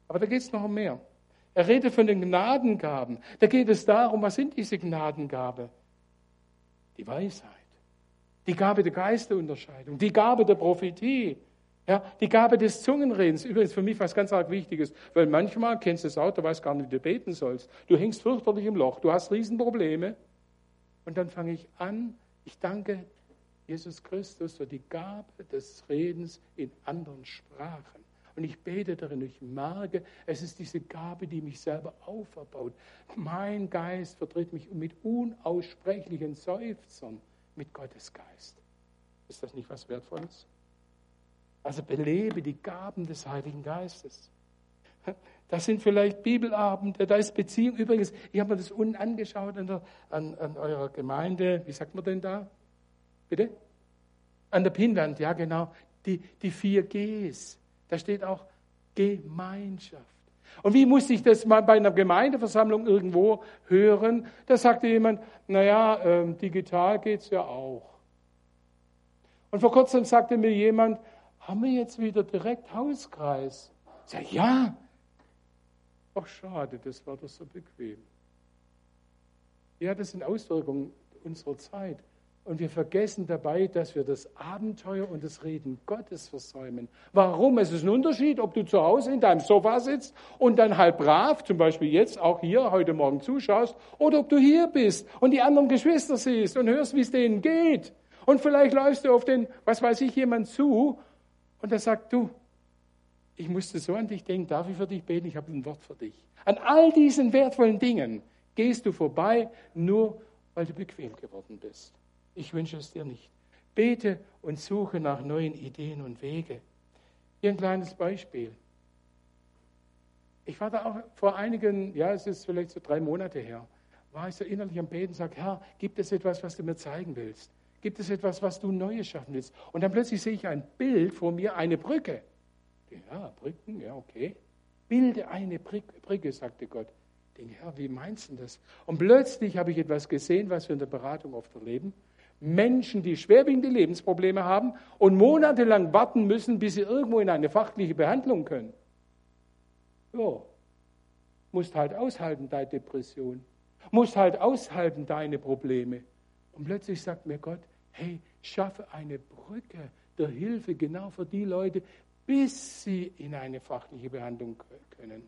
Aber 0.09 0.19
da 0.19 0.27
geht 0.27 0.43
es 0.43 0.53
noch 0.53 0.65
um 0.65 0.75
mehr. 0.75 1.01
Er 1.55 1.67
redet 1.67 1.95
von 1.95 2.07
den 2.07 2.21
Gnadengaben. 2.21 3.19
Da 3.39 3.47
geht 3.47 3.69
es 3.69 3.85
darum, 3.85 4.23
was 4.23 4.35
sind 4.35 4.57
diese 4.57 4.79
Gnadengabe? 4.79 5.71
Die 6.99 7.07
Weisheit, 7.07 7.51
die 8.47 8.55
Gabe 8.55 8.83
der 8.83 8.93
Geisterunterscheidung, 8.93 9.99
die 9.99 10.13
Gabe 10.13 10.45
der 10.45 10.55
Prophetie, 10.55 11.37
ja, 11.87 12.03
die 12.21 12.29
Gabe 12.29 12.59
des 12.59 12.83
Zungenredens. 12.83 13.45
Übrigens 13.45 13.73
für 13.73 13.83
mich 13.83 13.99
was 14.01 14.15
ganz 14.15 14.33
arg 14.33 14.51
Wichtiges, 14.51 14.93
weil 15.15 15.27
manchmal 15.27 15.79
kennst 15.79 16.05
du 16.05 16.09
es 16.09 16.19
auch, 16.19 16.33
du 16.33 16.43
weißt 16.43 16.63
gar 16.63 16.75
nicht, 16.75 16.91
wie 16.91 16.97
du 16.97 17.01
beten 17.01 17.33
sollst. 17.33 17.71
Du 17.87 17.97
hängst 17.97 18.23
fürchterlich 18.23 18.67
im 18.67 18.77
Loch, 18.77 19.01
du 19.01 19.13
hast 19.13 19.31
Riesenprobleme. 19.31 20.17
Und 21.05 21.17
dann 21.17 21.29
fange 21.29 21.53
ich 21.53 21.69
an, 21.79 22.15
ich 22.45 22.59
danke 22.59 23.05
Jesus 23.69 24.03
Christus 24.03 24.57
für 24.57 24.67
die 24.67 24.83
Gabe 24.89 25.45
des 25.45 25.85
Redens 25.89 26.41
in 26.57 26.71
anderen 26.85 27.25
Sprachen. 27.25 28.06
Und 28.37 28.45
ich 28.45 28.59
bete 28.59 28.97
darin, 28.97 29.23
ich 29.23 29.41
merke, 29.41 30.03
es 30.27 30.43
ist 30.43 30.59
diese 30.59 30.81
Gabe, 30.81 31.27
die 31.27 31.41
mich 31.41 31.61
selber 31.61 31.95
auferbaut. 32.05 32.75
Mein 33.17 33.71
Geist 33.71 34.19
vertritt 34.19 34.53
mich 34.53 34.71
mit 34.73 34.93
unaussprechlichen 35.03 36.35
Seufzern 36.35 37.21
mit 37.55 37.73
Gottes 37.73 38.13
Geist. 38.13 38.57
Ist 39.29 39.43
das 39.43 39.55
nicht 39.55 39.69
was 39.71 39.89
Wertvolles? 39.89 40.47
Also 41.63 41.83
belebe 41.83 42.43
die 42.43 42.61
Gaben 42.63 43.07
des 43.07 43.27
Heiligen 43.27 43.63
Geistes. 43.63 44.31
Das 45.49 45.65
sind 45.65 45.81
vielleicht 45.81 46.25
Bibelabende, 46.25 47.07
da 47.07 47.15
ist 47.15 47.33
Beziehung. 47.33 47.77
Übrigens, 47.77 48.13
ich 48.33 48.41
habe 48.41 48.51
mir 48.51 48.57
das 48.57 48.73
unten 48.73 48.97
angeschaut 48.97 49.57
an, 49.57 49.69
der, 49.69 49.83
an, 50.11 50.35
an 50.35 50.57
eurer 50.57 50.89
Gemeinde. 50.89 51.63
Wie 51.67 51.71
sagt 51.73 51.95
man 51.95 52.03
denn 52.03 52.21
da? 52.21 52.51
Bitte? 53.29 53.51
an 54.51 54.65
der 54.65 54.71
Pinnwand, 54.71 55.19
ja 55.19 55.33
genau, 55.33 55.73
die, 56.05 56.19
die 56.19 56.51
vier 56.51 56.83
Gs. 56.83 57.59
Da 57.89 57.99
steht 57.99 58.25
auch 58.25 58.45
Gemeinschaft. 58.95 60.05
Und 60.63 60.75
wie 60.75 60.87
musste 60.87 61.13
ich 61.13 61.23
das 61.23 61.45
mal 61.45 61.63
bei 61.63 61.75
einer 61.75 61.91
Gemeindeversammlung 61.91 62.87
irgendwo 62.87 63.43
hören? 63.67 64.27
Da 64.47 64.57
sagte 64.57 64.87
jemand, 64.87 65.21
naja, 65.47 65.97
äh, 65.97 66.33
digital 66.35 66.99
geht 66.99 67.21
es 67.21 67.31
ja 67.31 67.43
auch. 67.43 67.97
Und 69.51 69.61
vor 69.61 69.73
kurzem 69.73 70.05
sagte 70.05 70.37
mir 70.37 70.53
jemand, 70.53 70.99
haben 71.41 71.63
wir 71.63 71.71
jetzt 71.71 71.99
wieder 71.99 72.23
direkt 72.23 72.73
Hauskreis? 72.75 73.71
Ich 74.07 74.13
sage, 74.13 74.27
ja. 74.31 74.77
Ach 76.15 76.27
schade, 76.27 76.79
das 76.83 77.07
war 77.07 77.17
doch 77.17 77.29
so 77.29 77.45
bequem. 77.45 77.99
Ja, 79.79 79.95
das 79.95 80.13
sind 80.13 80.23
Auswirkungen 80.23 80.93
unserer 81.23 81.57
Zeit. 81.59 81.99
Und 82.47 82.61
wir 82.61 82.71
vergessen 82.71 83.27
dabei, 83.27 83.67
dass 83.67 83.97
wir 83.97 84.05
das 84.05 84.31
Abenteuer 84.37 85.11
und 85.11 85.25
das 85.25 85.43
Reden 85.43 85.81
Gottes 85.85 86.29
versäumen. 86.29 86.87
Warum? 87.13 87.59
Es 87.59 87.73
ist 87.73 87.83
ein 87.83 87.89
Unterschied, 87.89 88.39
ob 88.39 88.55
du 88.55 88.65
zu 88.65 88.81
Hause 88.81 89.13
in 89.13 89.21
deinem 89.21 89.41
Sofa 89.41 89.81
sitzt 89.81 90.15
und 90.39 90.57
dann 90.57 90.79
halb 90.79 90.99
brav, 90.99 91.43
zum 91.43 91.59
Beispiel 91.59 91.93
jetzt 91.93 92.21
auch 92.21 92.41
hier 92.41 92.71
heute 92.71 92.95
Morgen 92.95 93.21
zuschaust, 93.21 93.75
oder 93.99 94.21
ob 94.21 94.29
du 94.29 94.39
hier 94.39 94.69
bist 94.69 95.09
und 95.19 95.33
die 95.33 95.43
anderen 95.43 95.69
Geschwister 95.69 96.17
siehst 96.17 96.57
und 96.57 96.69
hörst, 96.69 96.95
wie 96.95 97.01
es 97.01 97.11
denen 97.11 97.43
geht. 97.43 97.93
Und 98.27 98.41
vielleicht 98.41 98.75
läufst 98.75 99.05
du 99.05 99.13
auf 99.13 99.25
den, 99.25 99.49
was 99.65 99.83
weiß 99.83 100.01
ich, 100.03 100.15
jemand 100.15 100.47
zu 100.47 101.01
und 101.61 101.73
der 101.73 101.81
sagt, 101.81 102.13
du, 102.13 102.31
ich 103.35 103.49
musste 103.49 103.81
so 103.81 103.97
an 103.97 104.07
dich 104.07 104.23
denken, 104.23 104.47
darf 104.47 104.71
ich 104.71 104.77
für 104.77 104.87
dich 104.87 105.03
beten? 105.03 105.27
Ich 105.27 105.35
habe 105.35 105.51
ein 105.51 105.65
Wort 105.65 105.83
für 105.83 105.97
dich. 105.97 106.15
An 106.45 106.59
all 106.59 106.93
diesen 106.93 107.33
wertvollen 107.33 107.81
Dingen 107.81 108.23
gehst 108.55 108.87
du 108.87 108.93
vorbei, 108.93 109.51
nur 109.75 110.21
weil 110.55 110.65
du 110.65 110.73
bequem 110.73 111.17
geworden 111.17 111.59
bist. 111.61 111.93
Ich 112.37 112.53
wünsche 112.55 112.77
es 112.77 112.93
dir 112.93 113.05
nicht. 113.05 113.31
Bete 113.75 114.21
und 114.43 114.61
suche 114.61 115.01
nach 115.01 115.23
neuen 115.23 115.55
Ideen 115.55 116.03
und 116.03 116.23
Wege. 116.23 116.61
Hier 117.41 117.51
ein 117.51 117.57
kleines 117.57 117.95
Beispiel. 117.95 118.53
Ich 120.45 120.61
war 120.61 120.71
da 120.71 120.85
auch 120.85 120.97
vor 121.17 121.35
einigen, 121.35 121.95
ja, 121.97 122.13
es 122.13 122.27
ist 122.27 122.45
vielleicht 122.45 122.71
so 122.71 122.81
drei 122.81 123.01
Monate 123.01 123.41
her, 123.41 123.67
war 124.13 124.29
ich 124.29 124.37
so 124.37 124.45
innerlich 124.45 124.79
am 124.79 124.87
Beten 124.87 125.09
und 125.09 125.15
sage, 125.15 125.37
Herr, 125.37 125.61
gibt 125.79 125.99
es 125.99 126.13
etwas, 126.13 126.43
was 126.43 126.57
du 126.57 126.63
mir 126.63 126.77
zeigen 126.77 127.17
willst? 127.17 127.51
Gibt 127.81 127.99
es 127.99 128.11
etwas, 128.11 128.41
was 128.43 128.61
du 128.61 128.71
Neues 128.71 129.09
schaffen 129.09 129.35
willst? 129.35 129.53
Und 129.73 129.83
dann 129.83 129.93
plötzlich 129.93 130.23
sehe 130.23 130.35
ich 130.35 130.47
ein 130.47 130.63
Bild 130.79 131.15
vor 131.15 131.33
mir, 131.33 131.57
eine 131.57 131.77
Brücke. 131.77 132.23
Ja, 133.11 133.33
Brücken, 133.41 133.81
ja, 133.81 133.95
okay. 133.95 134.37
Bilde 134.89 135.29
eine 135.29 135.59
Brücke, 135.59 136.33
sagte 136.33 136.67
Gott. 136.67 136.89
Ich 137.29 137.43
denke, 137.43 137.55
Herr, 137.61 137.77
wie 137.77 137.89
meinst 137.89 138.31
du 138.31 138.37
das? 138.37 138.59
Und 138.87 138.99
plötzlich 138.99 139.57
habe 139.57 139.73
ich 139.73 139.79
etwas 139.79 140.09
gesehen, 140.09 140.49
was 140.49 140.69
wir 140.69 140.75
in 140.75 140.79
der 140.79 140.87
Beratung 140.87 141.35
oft 141.35 141.55
erleben. 141.55 141.93
Menschen, 142.41 143.03
die 143.03 143.17
schwerwiegende 143.17 143.69
Lebensprobleme 143.69 144.45
haben 144.45 144.75
und 144.99 145.17
monatelang 145.17 145.93
warten 145.93 146.27
müssen, 146.27 146.59
bis 146.59 146.75
sie 146.75 146.83
irgendwo 146.83 147.21
in 147.21 147.31
eine 147.31 147.49
fachliche 147.49 147.95
Behandlung 147.95 148.45
können. 148.45 148.73
Ja, 150.13 150.43
musst 151.53 151.75
halt 151.75 151.95
aushalten, 151.95 152.49
deine 152.49 152.67
Depression. 152.67 153.45
Musst 153.91 154.17
halt 154.17 154.39
aushalten, 154.39 155.07
deine 155.07 155.39
Probleme. 155.39 156.03
Und 156.53 156.65
plötzlich 156.65 157.01
sagt 157.01 157.27
mir 157.27 157.39
Gott, 157.39 157.61
hey, 157.93 158.21
schaffe 158.43 158.87
eine 158.93 159.19
Brücke 159.19 159.91
der 160.19 160.29
Hilfe 160.29 160.75
genau 160.75 161.11
für 161.11 161.27
die 161.27 161.45
Leute, 161.45 161.83
bis 162.27 162.83
sie 162.83 163.13
in 163.19 163.35
eine 163.35 163.61
fachliche 163.61 164.11
Behandlung 164.11 164.57
können. 164.91 165.23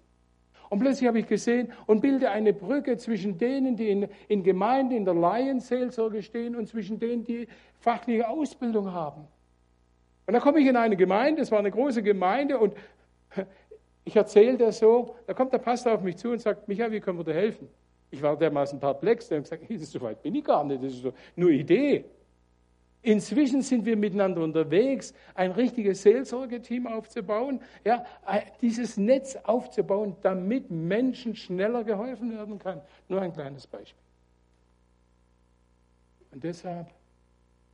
Und 0.68 0.80
plötzlich 0.80 1.08
habe 1.08 1.18
ich 1.18 1.26
gesehen 1.26 1.72
und 1.86 2.00
bilde 2.00 2.30
eine 2.30 2.52
Brücke 2.52 2.96
zwischen 2.98 3.38
denen, 3.38 3.76
die 3.76 3.88
in, 3.88 4.08
in 4.28 4.42
Gemeinden 4.42 4.94
in 4.94 5.04
der 5.04 5.14
Laienseelsorge 5.14 6.22
stehen 6.22 6.54
und 6.56 6.68
zwischen 6.68 6.98
denen, 6.98 7.24
die 7.24 7.48
fachliche 7.80 8.28
Ausbildung 8.28 8.92
haben. 8.92 9.26
Und 10.26 10.34
da 10.34 10.40
komme 10.40 10.60
ich 10.60 10.66
in 10.66 10.76
eine 10.76 10.96
Gemeinde, 10.96 11.40
es 11.40 11.50
war 11.50 11.58
eine 11.58 11.70
große 11.70 12.02
Gemeinde 12.02 12.58
und 12.58 12.74
ich 14.04 14.14
erzähle 14.14 14.58
das 14.58 14.78
so, 14.78 15.16
da 15.26 15.34
kommt 15.34 15.52
der 15.52 15.58
Pastor 15.58 15.94
auf 15.94 16.02
mich 16.02 16.16
zu 16.16 16.30
und 16.30 16.40
sagt, 16.40 16.68
Michael, 16.68 16.92
wie 16.92 17.00
können 17.00 17.18
wir 17.18 17.24
dir 17.24 17.34
helfen? 17.34 17.68
Ich 18.10 18.22
war 18.22 18.36
dermaßen 18.36 18.78
perplex, 18.78 19.28
der 19.28 19.38
hat 19.38 19.44
gesagt, 19.44 19.68
so 19.80 20.00
weit 20.00 20.22
bin 20.22 20.34
ich 20.34 20.44
gar 20.44 20.64
nicht, 20.64 20.82
das 20.82 20.92
ist 20.92 21.02
so 21.02 21.12
nur 21.36 21.50
Idee. 21.50 22.04
Inzwischen 23.02 23.62
sind 23.62 23.84
wir 23.84 23.96
miteinander 23.96 24.42
unterwegs, 24.42 25.14
ein 25.34 25.52
richtiges 25.52 26.02
Seelsorgeteam 26.02 26.86
aufzubauen, 26.86 27.60
ja, 27.84 28.04
dieses 28.60 28.96
Netz 28.96 29.36
aufzubauen, 29.36 30.16
damit 30.22 30.70
Menschen 30.70 31.36
schneller 31.36 31.84
geholfen 31.84 32.32
werden 32.32 32.58
kann. 32.58 32.80
Nur 33.08 33.22
ein 33.22 33.32
kleines 33.32 33.66
Beispiel. 33.66 34.02
Und 36.32 36.42
deshalb, 36.42 36.88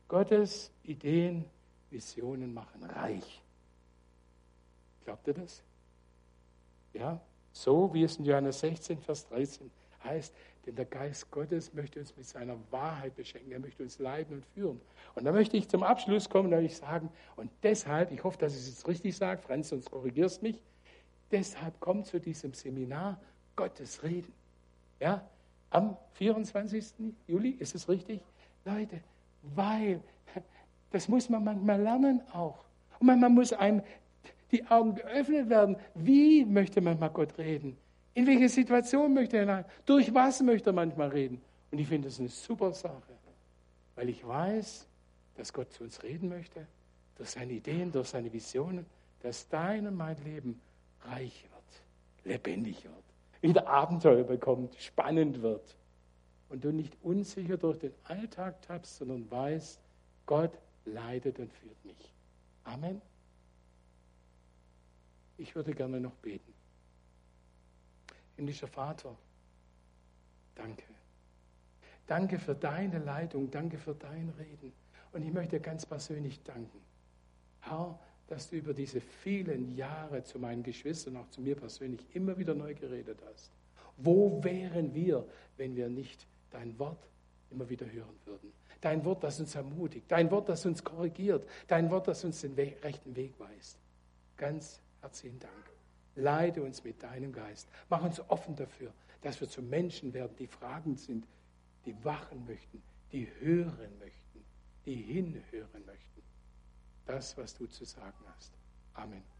Gottes 0.08 0.70
Ideen, 0.82 1.44
Visionen 1.90 2.52
machen 2.52 2.84
reich. 2.84 3.42
Glaubt 5.04 5.26
ihr 5.26 5.34
das? 5.34 5.62
Ja, 6.92 7.20
so 7.52 7.92
wie 7.94 8.04
es 8.04 8.16
in 8.16 8.24
Johannes 8.24 8.60
16, 8.60 8.98
Vers 8.98 9.26
13 9.28 9.70
heißt, 10.02 10.34
denn 10.66 10.76
der 10.76 10.84
Geist 10.84 11.30
Gottes 11.30 11.72
möchte 11.74 12.00
uns 12.00 12.16
mit 12.16 12.26
seiner 12.26 12.56
Wahrheit 12.70 13.14
beschenken. 13.16 13.52
Er 13.52 13.60
möchte 13.60 13.82
uns 13.82 13.98
leiten 13.98 14.36
und 14.36 14.46
führen. 14.46 14.80
Und 15.14 15.24
da 15.24 15.32
möchte 15.32 15.56
ich 15.56 15.68
zum 15.68 15.82
Abschluss 15.82 16.28
kommen, 16.28 16.50
da 16.50 16.60
ich 16.60 16.76
sagen, 16.76 17.10
und 17.36 17.50
deshalb, 17.62 18.10
ich 18.12 18.22
hoffe, 18.24 18.38
dass 18.38 18.54
ich 18.54 18.60
es 18.60 18.68
jetzt 18.68 18.88
richtig 18.88 19.16
sage, 19.16 19.40
Franz, 19.40 19.68
sonst 19.68 19.90
korrigierst 19.90 20.42
mich, 20.42 20.60
deshalb 21.30 21.78
kommt 21.80 22.06
zu 22.06 22.20
diesem 22.20 22.54
Seminar 22.54 23.20
Gottes 23.56 24.02
Reden. 24.02 24.32
Ja, 25.00 25.28
am 25.70 25.96
24. 26.14 26.94
Juli, 27.26 27.50
ist 27.50 27.74
es 27.74 27.88
richtig? 27.88 28.20
Leute, 28.64 29.00
weil, 29.42 30.00
das 30.90 31.08
muss 31.08 31.28
man 31.28 31.44
manchmal 31.44 31.80
lernen 31.80 32.22
auch. 32.32 32.64
Und 32.98 33.08
manchmal 33.08 33.30
muss 33.30 33.52
einem 33.52 33.82
die 34.52 34.64
Augen 34.66 34.94
geöffnet 34.94 35.48
werden. 35.48 35.76
Wie 35.94 36.44
möchte 36.44 36.80
man 36.80 36.98
mal 36.98 37.08
Gott 37.08 37.36
reden? 37.38 37.76
In 38.14 38.26
welche 38.26 38.48
Situation 38.48 39.12
möchte 39.12 39.36
er 39.36 39.42
hinein? 39.42 39.64
Durch 39.84 40.14
was 40.14 40.40
möchte 40.40 40.70
er 40.70 40.72
manchmal 40.72 41.08
reden? 41.08 41.40
Und 41.70 41.78
ich 41.78 41.88
finde 41.88 42.08
das 42.08 42.20
eine 42.20 42.28
super 42.28 42.72
Sache, 42.72 43.12
weil 43.96 44.08
ich 44.08 44.26
weiß, 44.26 44.86
dass 45.34 45.52
Gott 45.52 45.72
zu 45.72 45.82
uns 45.82 46.02
reden 46.02 46.28
möchte, 46.28 46.66
durch 47.16 47.30
seine 47.30 47.52
Ideen, 47.52 47.90
durch 47.90 48.08
seine 48.08 48.32
Visionen, 48.32 48.86
dass 49.20 49.48
dein 49.48 49.86
und 49.86 49.96
mein 49.96 50.16
Leben 50.24 50.60
reich 51.02 51.44
wird, 51.50 52.32
lebendig 52.32 52.84
wird, 52.84 52.94
wieder 53.40 53.66
Abenteuer 53.66 54.24
bekommt, 54.24 54.74
spannend 54.76 55.42
wird. 55.42 55.76
Und 56.48 56.62
du 56.62 56.70
nicht 56.70 56.96
unsicher 57.02 57.56
durch 57.56 57.78
den 57.78 57.92
Alltag 58.04 58.62
tappst, 58.62 58.98
sondern 58.98 59.28
weißt, 59.28 59.80
Gott 60.26 60.52
leitet 60.84 61.40
und 61.40 61.52
führt 61.52 61.84
mich. 61.84 62.12
Amen. 62.62 63.02
Ich 65.36 65.56
würde 65.56 65.74
gerne 65.74 66.00
noch 66.00 66.14
beten. 66.16 66.53
Himmlischer 68.36 68.68
Vater, 68.68 69.16
danke. 70.54 70.84
Danke 72.06 72.38
für 72.38 72.54
deine 72.54 72.98
Leitung, 72.98 73.50
danke 73.50 73.78
für 73.78 73.94
dein 73.94 74.28
Reden. 74.38 74.72
Und 75.12 75.22
ich 75.22 75.32
möchte 75.32 75.60
ganz 75.60 75.86
persönlich 75.86 76.42
danken, 76.42 76.80
Herr, 77.60 77.98
dass 78.26 78.50
du 78.50 78.56
über 78.56 78.74
diese 78.74 79.00
vielen 79.00 79.74
Jahre 79.76 80.22
zu 80.24 80.38
meinen 80.38 80.62
Geschwistern, 80.62 81.16
auch 81.16 81.28
zu 81.28 81.40
mir 81.40 81.56
persönlich, 81.56 82.04
immer 82.14 82.36
wieder 82.36 82.54
neu 82.54 82.74
geredet 82.74 83.18
hast. 83.26 83.50
Wo 83.96 84.42
wären 84.42 84.94
wir, 84.94 85.26
wenn 85.56 85.76
wir 85.76 85.88
nicht 85.88 86.26
dein 86.50 86.78
Wort 86.78 87.06
immer 87.50 87.68
wieder 87.68 87.86
hören 87.90 88.16
würden? 88.24 88.52
Dein 88.80 89.04
Wort, 89.04 89.22
das 89.22 89.40
uns 89.40 89.54
ermutigt, 89.54 90.06
dein 90.08 90.30
Wort, 90.30 90.48
das 90.48 90.66
uns 90.66 90.82
korrigiert, 90.82 91.48
dein 91.68 91.90
Wort, 91.90 92.08
das 92.08 92.24
uns 92.24 92.40
den 92.40 92.54
rechten 92.54 93.14
Weg 93.16 93.38
weist. 93.38 93.78
Ganz 94.36 94.80
herzlichen 95.00 95.38
Dank. 95.38 95.73
Leite 96.16 96.62
uns 96.62 96.84
mit 96.84 97.02
deinem 97.02 97.32
Geist. 97.32 97.68
Mach 97.88 98.02
uns 98.02 98.20
offen 98.30 98.54
dafür, 98.56 98.92
dass 99.22 99.40
wir 99.40 99.48
zu 99.48 99.62
Menschen 99.62 100.12
werden, 100.12 100.36
die 100.38 100.46
fragend 100.46 101.00
sind, 101.00 101.26
die 101.86 102.04
wachen 102.04 102.44
möchten, 102.46 102.82
die 103.12 103.28
hören 103.40 103.98
möchten, 103.98 104.44
die 104.84 104.96
hinhören 104.96 105.84
möchten. 105.86 106.22
Das, 107.06 107.36
was 107.36 107.54
du 107.54 107.66
zu 107.66 107.84
sagen 107.84 108.24
hast. 108.34 108.52
Amen. 108.94 109.33